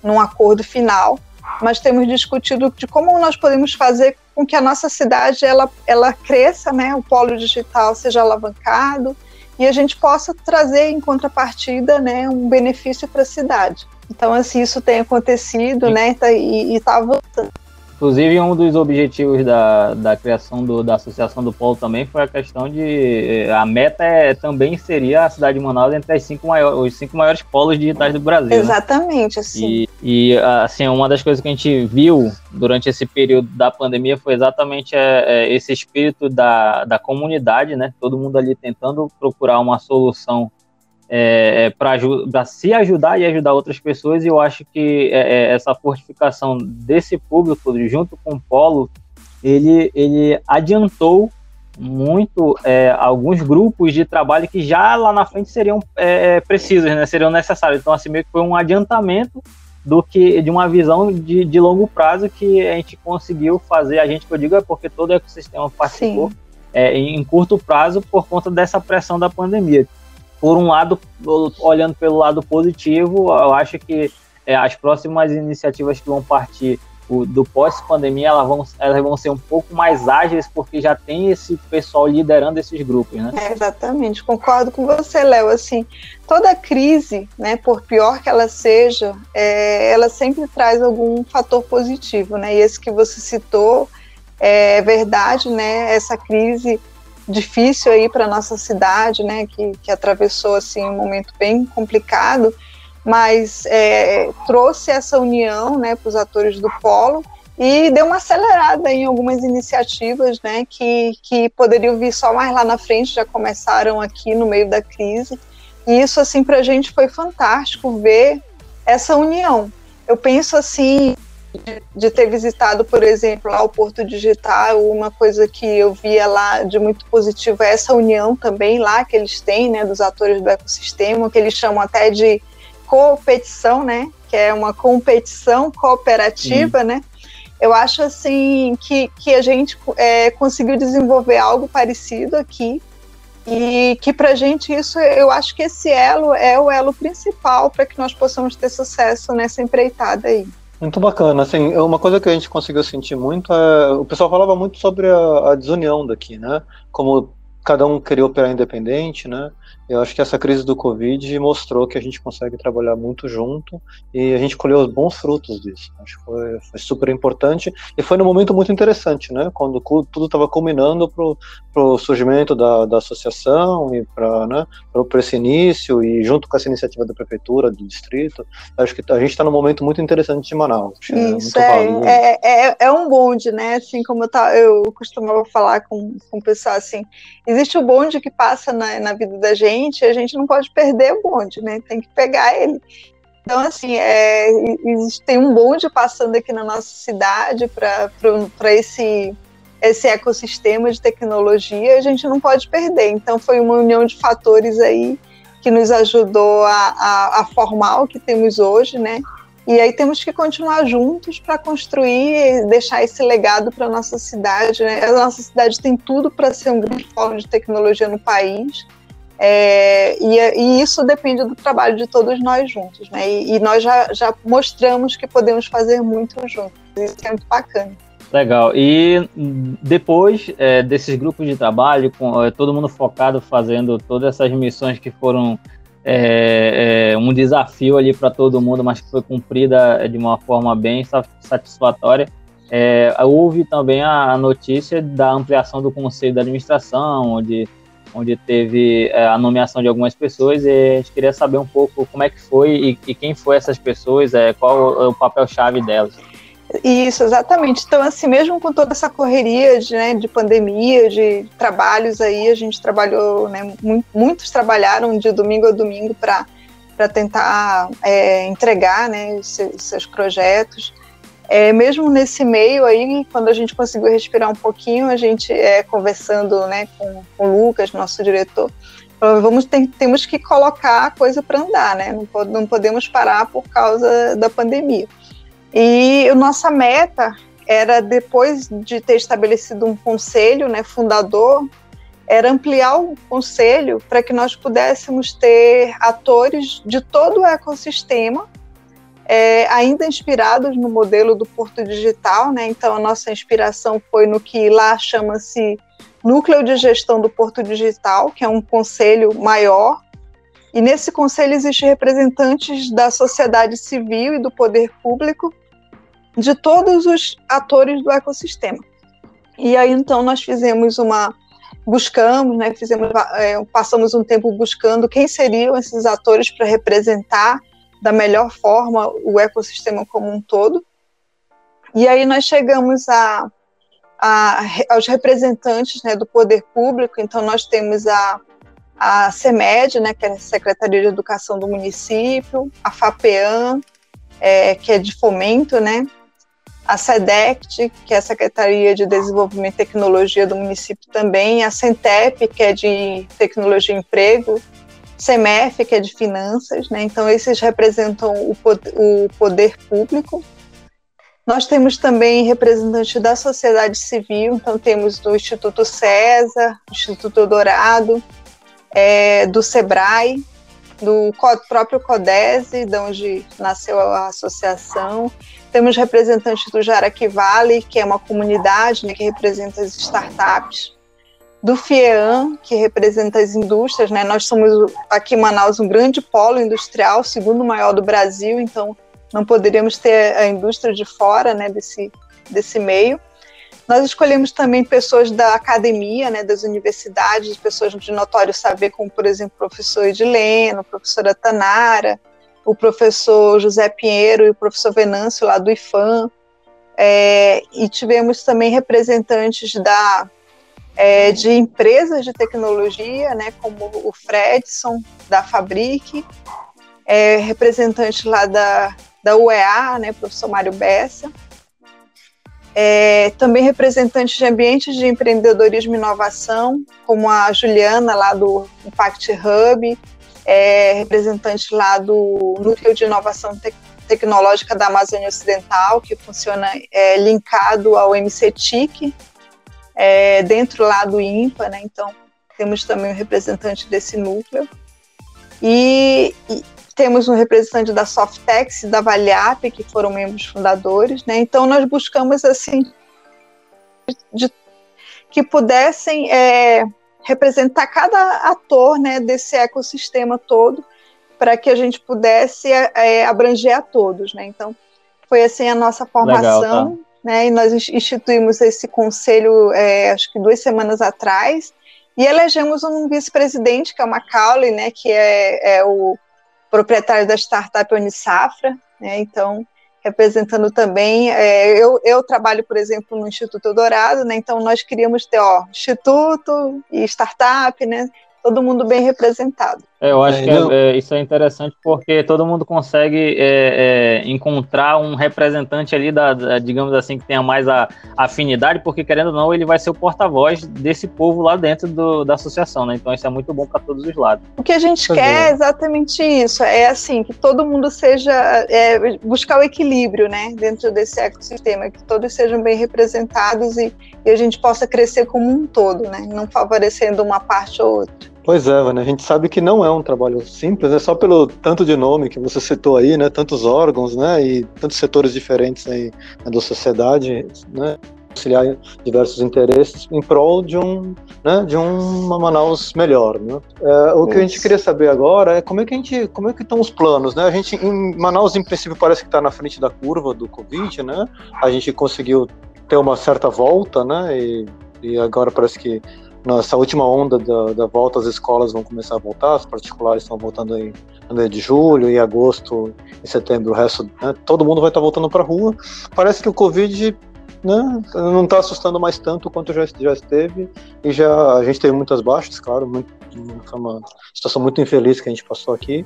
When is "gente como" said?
535.96-536.48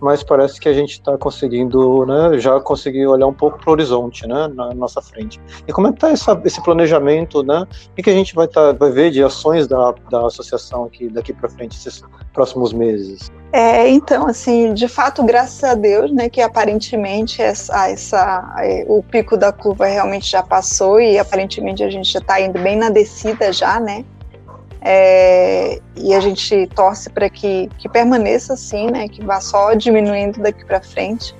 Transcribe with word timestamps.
mas 0.00 0.22
parece 0.22 0.60
que 0.60 0.68
a 0.68 0.72
gente 0.72 0.92
está 0.92 1.16
conseguindo, 1.18 2.06
né, 2.06 2.38
já 2.38 2.60
conseguir 2.60 3.06
olhar 3.06 3.26
um 3.26 3.32
pouco 3.32 3.58
para 3.58 3.70
o 3.70 3.72
horizonte, 3.72 4.26
né, 4.26 4.48
na 4.48 4.72
nossa 4.74 5.00
frente. 5.00 5.40
E 5.66 5.72
como 5.72 5.88
é 5.88 5.92
que 5.92 6.06
está 6.06 6.40
esse 6.44 6.62
planejamento, 6.62 7.42
né? 7.42 7.66
O 7.98 8.02
que 8.02 8.10
a 8.10 8.14
gente 8.14 8.34
vai, 8.34 8.48
tá, 8.48 8.72
vai 8.72 8.90
ver 8.90 9.10
de 9.10 9.22
ações 9.22 9.66
da, 9.66 9.92
da 10.10 10.26
associação 10.26 10.84
aqui 10.84 11.08
daqui 11.08 11.32
para 11.32 11.48
frente, 11.48 11.76
esses 11.76 12.02
próximos 12.32 12.72
meses? 12.72 13.30
É, 13.52 13.88
então, 13.88 14.28
assim, 14.28 14.72
de 14.72 14.86
fato, 14.86 15.24
graças 15.24 15.64
a 15.64 15.74
Deus, 15.74 16.12
né, 16.12 16.28
que 16.28 16.40
aparentemente 16.40 17.42
essa, 17.42 17.88
essa, 17.88 18.54
é, 18.58 18.84
o 18.88 19.02
pico 19.02 19.36
da 19.36 19.52
curva 19.52 19.86
realmente 19.86 20.30
já 20.30 20.42
passou 20.42 21.00
e 21.00 21.18
aparentemente 21.18 21.82
a 21.82 21.90
gente 21.90 22.12
já 22.12 22.20
está 22.20 22.40
indo 22.40 22.60
bem 22.60 22.76
na 22.76 22.90
descida 22.90 23.52
já, 23.52 23.80
né? 23.80 24.04
É, 24.82 25.78
e 25.96 26.14
a 26.14 26.20
gente 26.20 26.66
torce 26.68 27.10
para 27.10 27.28
que, 27.28 27.68
que 27.78 27.88
permaneça 27.88 28.54
assim, 28.54 28.90
né? 28.90 29.08
Que 29.08 29.24
vá 29.24 29.40
só 29.40 29.74
diminuindo 29.74 30.40
daqui 30.40 30.64
para 30.64 30.80
frente. 30.80 31.34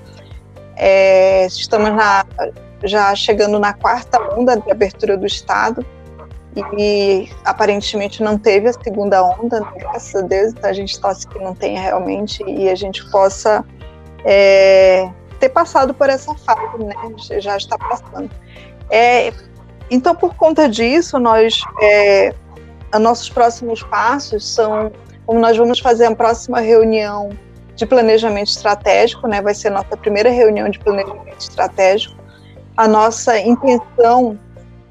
É, 0.76 1.46
estamos 1.46 1.90
na, 1.90 2.24
já 2.84 3.14
chegando 3.14 3.58
na 3.58 3.72
quarta 3.72 4.18
onda 4.34 4.56
de 4.56 4.70
abertura 4.70 5.16
do 5.16 5.26
estado 5.26 5.84
e 6.76 7.28
aparentemente 7.44 8.22
não 8.22 8.36
teve 8.36 8.68
a 8.68 8.72
segunda 8.72 9.22
onda, 9.22 9.60
né, 9.60 9.72
graças 9.76 10.14
a 10.16 10.26
Deus, 10.26 10.52
então 10.52 10.68
a 10.68 10.72
gente 10.72 11.00
torce 11.00 11.26
que 11.28 11.38
não 11.38 11.54
tenha 11.54 11.80
realmente 11.80 12.42
e 12.44 12.68
a 12.68 12.74
gente 12.74 13.08
possa 13.10 13.64
é, 14.24 15.08
ter 15.38 15.48
passado 15.48 15.94
por 15.94 16.08
essa 16.08 16.34
fase, 16.34 16.84
né? 16.84 16.94
Já 17.40 17.56
está 17.56 17.78
passando. 17.78 18.30
É, 18.90 19.32
então, 19.90 20.14
por 20.14 20.34
conta 20.34 20.68
disso, 20.68 21.18
nós 21.18 21.60
é, 21.80 22.34
nossos 22.98 23.28
próximos 23.28 23.82
passos 23.82 24.46
são 24.46 24.90
como 25.26 25.38
nós 25.38 25.56
vamos 25.56 25.78
fazer 25.78 26.06
a 26.06 26.14
próxima 26.14 26.60
reunião 26.60 27.30
de 27.76 27.86
planejamento 27.86 28.48
estratégico, 28.48 29.28
né? 29.28 29.40
Vai 29.40 29.54
ser 29.54 29.68
a 29.68 29.70
nossa 29.70 29.96
primeira 29.96 30.28
reunião 30.28 30.68
de 30.68 30.78
planejamento 30.78 31.38
estratégico. 31.38 32.16
A 32.76 32.88
nossa 32.88 33.38
intenção 33.38 34.38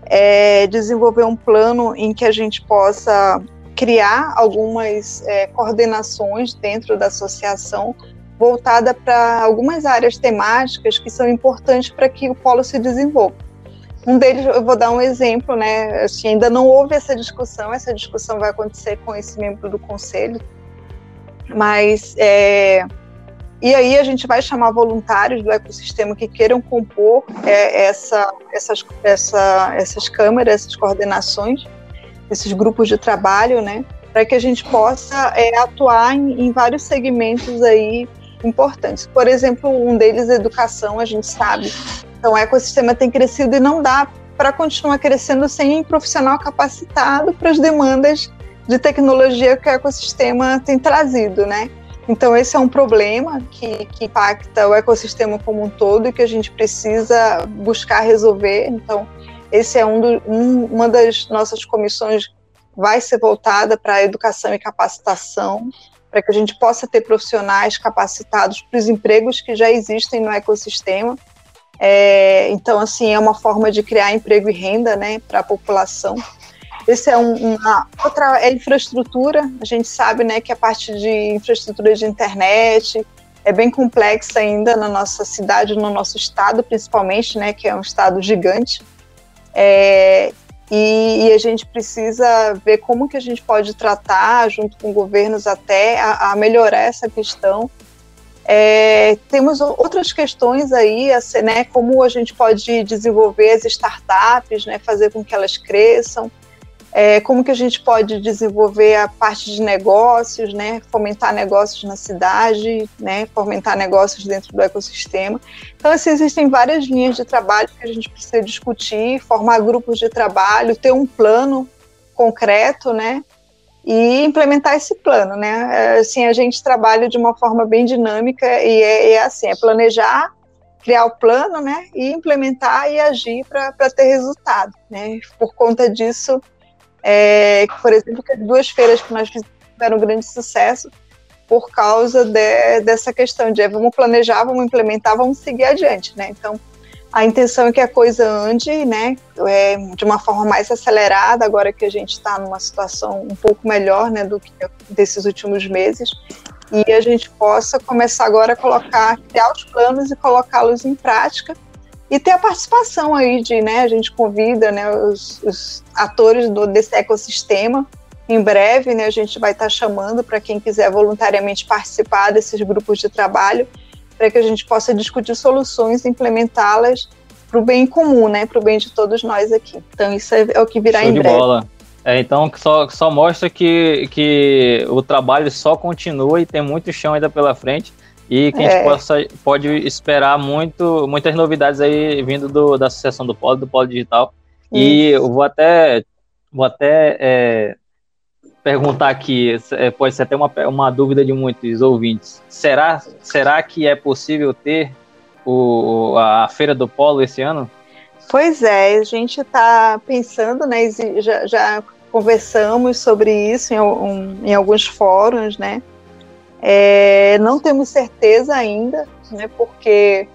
é 0.05 0.65
desenvolver 0.67 1.23
um 1.23 1.35
plano 1.35 1.95
em 1.95 2.13
que 2.13 2.25
a 2.25 2.31
gente 2.31 2.62
possa 2.62 3.41
criar 3.75 4.33
algumas 4.35 5.23
é, 5.27 5.47
coordenações 5.47 6.53
dentro 6.53 6.97
da 6.97 7.07
associação 7.07 7.95
voltada 8.39 8.93
para 8.93 9.43
algumas 9.43 9.85
áreas 9.85 10.17
temáticas 10.17 10.97
que 10.97 11.09
são 11.09 11.27
importantes 11.27 11.89
para 11.89 12.07
que 12.07 12.29
o 12.29 12.35
polo 12.35 12.63
se 12.63 12.79
desenvolva. 12.79 13.35
Um 14.07 14.17
deles, 14.17 14.45
eu 14.45 14.63
vou 14.63 14.75
dar 14.75 14.91
um 14.91 15.01
exemplo, 15.01 15.55
né? 15.55 16.03
Assim, 16.03 16.29
ainda 16.29 16.49
não 16.49 16.65
houve 16.65 16.95
essa 16.95 17.15
discussão, 17.15 17.73
essa 17.73 17.93
discussão 17.93 18.39
vai 18.39 18.49
acontecer 18.49 18.97
com 19.05 19.15
esse 19.15 19.38
membro 19.38 19.69
do 19.69 19.77
conselho, 19.77 20.39
mas 21.49 22.15
é, 22.17 22.85
e 23.62 23.75
aí 23.75 23.97
a 23.97 24.03
gente 24.03 24.25
vai 24.25 24.41
chamar 24.41 24.71
voluntários 24.71 25.43
do 25.43 25.51
ecossistema 25.51 26.15
que 26.15 26.29
queiram 26.29 26.62
compor 26.62 27.25
é, 27.45 27.88
essa, 27.88 28.31
essas, 28.53 28.85
essa, 29.03 29.73
essas 29.75 30.07
câmeras, 30.07 30.53
essas 30.55 30.75
coordenações, 30.77 31.65
esses 32.31 32.53
grupos 32.53 32.88
de 32.88 32.97
trabalho, 32.97 33.62
né? 33.62 33.83
Para 34.13 34.25
que 34.25 34.33
a 34.33 34.39
gente 34.39 34.63
possa 34.63 35.33
é, 35.35 35.57
atuar 35.57 36.15
em, 36.15 36.47
em 36.47 36.51
vários 36.53 36.83
segmentos 36.83 37.62
aí 37.62 38.07
importantes. 38.45 39.07
Por 39.07 39.27
exemplo, 39.27 39.69
um 39.69 39.97
deles 39.97 40.29
é 40.29 40.35
educação, 40.35 40.97
a 40.97 41.05
gente 41.05 41.27
sabe 41.27 41.69
então, 42.19 42.34
o 42.34 42.38
ecossistema 42.38 42.93
tem 42.93 43.10
crescido 43.10 43.55
e 43.55 43.60
não 43.62 43.82
dá 43.82 44.08
para 44.38 44.51
continuar 44.51 44.99
crescendo 44.99 45.47
sem 45.47 45.84
profissional 45.84 46.38
capacitado 46.38 47.34
para 47.34 47.49
as 47.49 47.60
demandas 47.60 48.32
de 48.67 48.77
tecnologia 48.77 49.55
que 49.55 49.69
o 49.69 49.71
ecossistema 49.71 50.60
tem 50.60 50.77
trazido, 50.77 51.45
né? 51.45 51.71
Então, 52.10 52.36
esse 52.36 52.55
é 52.55 52.60
um 52.60 52.67
problema 52.67 53.41
que, 53.51 53.86
que 53.86 54.05
impacta 54.05 54.67
o 54.67 54.73
ecossistema 54.73 55.39
como 55.39 55.63
um 55.63 55.69
todo 55.69 56.10
e 56.10 56.13
que 56.13 56.21
a 56.21 56.27
gente 56.27 56.51
precisa 56.51 57.45
buscar 57.47 58.01
resolver. 58.01 58.67
Então, 58.67 59.08
esse 59.51 59.79
é 59.79 59.86
um, 59.86 60.01
do, 60.01 60.21
um 60.27 60.65
uma 60.65 60.89
das 60.89 61.29
nossas 61.29 61.63
comissões 61.63 62.25
vai 62.75 62.99
ser 62.99 63.19
voltada 63.19 63.77
para 63.77 63.95
a 63.95 64.03
educação 64.03 64.53
e 64.53 64.60
capacitação, 64.60 65.69
para 66.12 66.21
que 66.21 66.32
a 66.32 66.34
gente 66.34 66.58
possa 66.60 66.88
ter 66.88 67.01
profissionais 67.01 67.77
capacitados 67.77 68.62
para 68.62 68.79
os 68.79 68.89
empregos 68.89 69.41
que 69.41 69.55
já 69.55 69.69
existem 69.71 70.19
no 70.19 70.32
ecossistema 70.32 71.15
é, 71.79 72.49
então, 72.51 72.77
assim, 72.77 73.13
é 73.13 73.17
uma 73.17 73.33
forma 73.33 73.71
de 73.71 73.81
criar 73.81 74.13
emprego 74.13 74.49
e 74.49 74.53
renda 74.53 74.97
né, 74.97 75.19
para 75.19 75.39
a 75.39 75.43
população. 75.43 76.15
Esse 76.85 77.09
é 77.09 77.17
um, 77.17 77.55
uma 77.55 77.87
outra 78.03 78.41
é 78.41 78.51
infraestrutura. 78.51 79.49
A 79.61 79.65
gente 79.65 79.87
sabe 79.87 80.23
né, 80.23 80.41
que 80.41 80.51
a 80.51 80.55
parte 80.55 80.93
de 80.99 81.09
infraestrutura 81.33 81.93
de 81.95 82.05
internet 82.05 83.05
é 83.45 83.53
bem 83.53 83.71
complexa 83.71 84.39
ainda 84.39 84.75
na 84.75 84.89
nossa 84.89 85.23
cidade, 85.23 85.75
no 85.75 85.89
nosso 85.89 86.17
estado, 86.17 86.61
principalmente, 86.61 87.37
né, 87.37 87.53
que 87.53 87.67
é 87.67 87.75
um 87.75 87.81
estado 87.81 88.21
gigante. 88.21 88.81
É, 89.53 90.33
e, 90.69 91.27
e, 91.27 91.33
a 91.33 91.37
gente 91.37 91.65
precisa 91.65 92.53
ver 92.63 92.77
como 92.77 93.07
que 93.07 93.17
a 93.17 93.19
gente 93.19 93.41
pode 93.41 93.73
tratar, 93.73 94.49
junto 94.49 94.77
com 94.77 94.93
governos 94.93 95.47
até, 95.47 95.99
a, 95.99 96.31
a 96.31 96.35
melhorar 96.35 96.81
essa 96.81 97.09
questão 97.09 97.69
é, 98.51 99.15
temos 99.29 99.62
outras 99.62 100.12
questões 100.12 100.71
aí, 100.71 101.13
assim, 101.13 101.43
né, 101.43 101.65
como 101.65 102.01
a 102.01 102.09
gente 102.09 102.33
pode 102.33 102.83
desenvolver 102.83 103.51
as 103.51 103.63
startups, 103.63 104.65
né, 104.65 104.79
fazer 104.79 105.12
com 105.12 105.23
que 105.23 105.35
elas 105.35 105.55
cresçam, 105.55 106.31
é, 106.91 107.21
como 107.21 107.43
que 107.43 107.51
a 107.51 107.55
gente 107.55 107.79
pode 107.79 108.19
desenvolver 108.19 108.95
a 108.95 109.07
parte 109.07 109.53
de 109.53 109.62
negócios, 109.62 110.51
né, 110.51 110.81
fomentar 110.91 111.31
negócios 111.31 111.83
na 111.83 111.95
cidade, 111.95 112.89
né, 112.99 113.27
fomentar 113.35 113.77
negócios 113.77 114.25
dentro 114.25 114.51
do 114.51 114.63
ecossistema. 114.63 115.39
Então, 115.77 115.91
assim, 115.91 116.09
existem 116.09 116.49
várias 116.49 116.85
linhas 116.85 117.17
de 117.17 117.25
trabalho 117.25 117.69
que 117.79 117.88
a 117.88 117.93
gente 117.93 118.09
precisa 118.09 118.41
discutir, 118.41 119.19
formar 119.19 119.59
grupos 119.59 119.99
de 119.99 120.09
trabalho, 120.09 120.75
ter 120.75 120.91
um 120.91 121.05
plano 121.05 121.69
concreto, 122.15 122.93
né, 122.93 123.23
e 123.83 124.23
implementar 124.23 124.75
esse 124.75 124.95
plano, 124.95 125.35
né? 125.35 125.69
É, 125.71 125.99
assim, 125.99 126.25
a 126.25 126.33
gente 126.33 126.63
trabalha 126.63 127.07
de 127.07 127.17
uma 127.17 127.35
forma 127.35 127.65
bem 127.65 127.85
dinâmica 127.85 128.45
e 128.45 128.81
é, 128.81 129.11
é 129.13 129.23
assim, 129.23 129.47
é 129.47 129.55
planejar, 129.55 130.33
criar 130.83 131.05
o 131.05 131.11
plano, 131.11 131.61
né? 131.61 131.87
E 131.95 132.11
implementar 132.11 132.91
e 132.91 132.99
agir 132.99 133.45
para 133.45 133.89
ter 133.89 134.03
resultado, 134.03 134.73
né? 134.89 135.19
Por 135.37 135.53
conta 135.53 135.89
disso, 135.89 136.41
é, 137.01 137.65
por 137.81 137.93
exemplo, 137.93 138.21
que 138.21 138.33
as 138.33 138.39
duas 138.39 138.69
feiras 138.69 139.01
que 139.01 139.13
nós 139.13 139.29
fizemos 139.29 139.59
tiveram 139.73 139.97
um 139.97 139.99
grande 139.99 140.25
sucesso 140.25 140.89
por 141.47 141.71
causa 141.71 142.25
de, 142.25 142.81
dessa 142.81 143.11
questão 143.11 143.51
de 143.51 143.61
é, 143.61 143.67
vamos 143.67 143.95
planejar, 143.95 144.43
vamos 144.43 144.65
implementar, 144.65 145.17
vamos 145.17 145.39
seguir 145.39 145.63
adiante, 145.63 146.15
né? 146.17 146.27
Então, 146.29 146.59
a 147.11 147.25
intenção 147.25 147.67
é 147.67 147.71
que 147.71 147.81
a 147.81 147.87
coisa 147.87 148.29
ande, 148.29 148.85
né, 148.85 149.15
é, 149.47 149.77
de 149.95 150.05
uma 150.05 150.19
forma 150.19 150.45
mais 150.45 150.69
acelerada, 150.69 151.43
agora 151.43 151.73
que 151.73 151.83
a 151.83 151.89
gente 151.89 152.13
está 152.13 152.37
numa 152.37 152.59
situação 152.59 153.23
um 153.23 153.35
pouco 153.35 153.67
melhor, 153.67 154.11
né, 154.11 154.23
do 154.23 154.39
que 154.39 154.51
desses 154.89 155.25
últimos 155.25 155.67
meses, 155.67 156.11
e 156.71 156.91
a 156.91 157.01
gente 157.01 157.29
possa 157.31 157.79
começar 157.79 158.25
agora 158.25 158.53
a 158.53 158.55
colocar, 158.55 159.17
criar 159.27 159.51
os 159.51 159.63
planos 159.63 160.11
e 160.11 160.15
colocá-los 160.15 160.85
em 160.85 160.93
prática, 160.93 161.55
e 162.11 162.19
ter 162.19 162.31
a 162.31 162.37
participação 162.37 163.15
aí 163.15 163.41
de, 163.41 163.59
né, 163.59 163.81
a 163.81 163.87
gente 163.87 164.11
convida, 164.11 164.71
né, 164.71 164.89
os, 164.91 165.41
os 165.43 165.83
atores 165.95 166.49
do, 166.49 166.67
desse 166.67 166.95
ecossistema, 166.95 167.87
em 168.27 168.41
breve, 168.41 168.93
né, 168.93 169.05
a 169.05 169.11
gente 169.11 169.39
vai 169.39 169.51
estar 169.51 169.65
tá 169.65 169.69
chamando 169.69 170.23
para 170.23 170.39
quem 170.39 170.59
quiser 170.59 170.91
voluntariamente 170.91 171.65
participar 171.65 172.31
desses 172.31 172.61
grupos 172.61 172.99
de 172.99 173.09
trabalho, 173.09 173.67
para 174.19 174.29
que 174.29 174.38
a 174.38 174.41
gente 174.41 174.65
possa 174.65 174.93
discutir 174.93 175.34
soluções 175.34 176.03
e 176.03 176.10
implementá-las 176.10 177.08
para 177.49 177.58
o 177.58 177.63
bem 177.63 177.88
comum, 177.88 178.27
né, 178.27 178.45
para 178.45 178.60
o 178.60 178.62
bem 178.62 178.77
de 178.77 178.91
todos 178.91 179.23
nós 179.23 179.51
aqui. 179.53 179.82
Então 179.93 180.13
isso 180.13 180.36
é, 180.36 180.45
é 180.53 180.62
o 180.62 180.65
que 180.65 180.82
virá 180.82 180.99
Show 180.99 181.10
em 181.10 181.13
breve. 181.13 181.36
Bola. 181.36 181.65
É, 182.03 182.19
então 182.19 182.51
só, 182.55 182.88
só 182.89 183.10
mostra 183.10 183.49
que, 183.49 184.08
que 184.12 184.86
o 184.89 185.01
trabalho 185.01 185.49
só 185.49 185.75
continua 185.75 186.41
e 186.41 186.45
tem 186.45 186.62
muito 186.62 186.91
chão 186.91 187.13
ainda 187.13 187.29
pela 187.29 187.55
frente 187.55 187.93
e 188.29 188.51
que 188.51 188.60
a 188.60 188.62
gente 188.62 188.73
é. 188.73 188.84
possa, 188.84 189.25
pode 189.43 189.67
esperar 189.88 190.38
muito, 190.38 191.08
muitas 191.08 191.34
novidades 191.34 191.79
aí 191.79 192.21
vindo 192.21 192.47
do, 192.49 192.77
da 192.77 192.88
Associação 192.88 193.25
do 193.25 193.34
Polo, 193.34 193.55
do 193.55 193.67
Polo 193.67 193.88
Digital. 193.88 194.34
E 194.71 195.08
eu 195.08 195.27
vou 195.32 195.41
até, 195.41 196.03
vou 196.51 196.65
até 196.65 197.17
é, 197.19 197.75
perguntar 198.69 199.10
aqui, 199.10 199.55
pode 199.97 200.13
ser 200.13 200.23
até 200.23 200.36
uma, 200.36 200.51
uma 200.67 200.91
dúvida 200.91 201.25
de 201.25 201.34
muitos 201.34 201.82
ouvintes. 201.82 202.39
Será, 202.47 203.01
será 203.19 203.63
que 203.63 203.88
é 203.88 203.95
possível 203.95 204.53
ter 204.53 204.91
o, 205.43 206.15
a 206.19 206.47
Feira 206.47 206.75
do 206.75 206.88
Polo 206.88 207.23
esse 207.23 207.41
ano? 207.41 207.69
Pois 208.29 208.62
é, 208.62 208.99
a 208.99 209.03
gente 209.03 209.41
está 209.41 209.99
pensando, 210.05 210.67
né? 210.67 210.88
Já, 211.19 211.47
já, 211.47 211.84
conversamos 212.12 212.99
sobre 212.99 213.32
isso 213.51 213.73
em, 213.73 213.79
um, 213.79 214.39
em 214.43 214.53
alguns 214.53 214.86
fóruns, 214.86 215.58
né? 215.58 215.82
É, 216.62 217.39
não 217.39 217.60
temos 217.60 217.89
certeza 217.89 218.53
ainda, 218.53 219.08
né? 219.32 219.49
Porque 219.58 220.27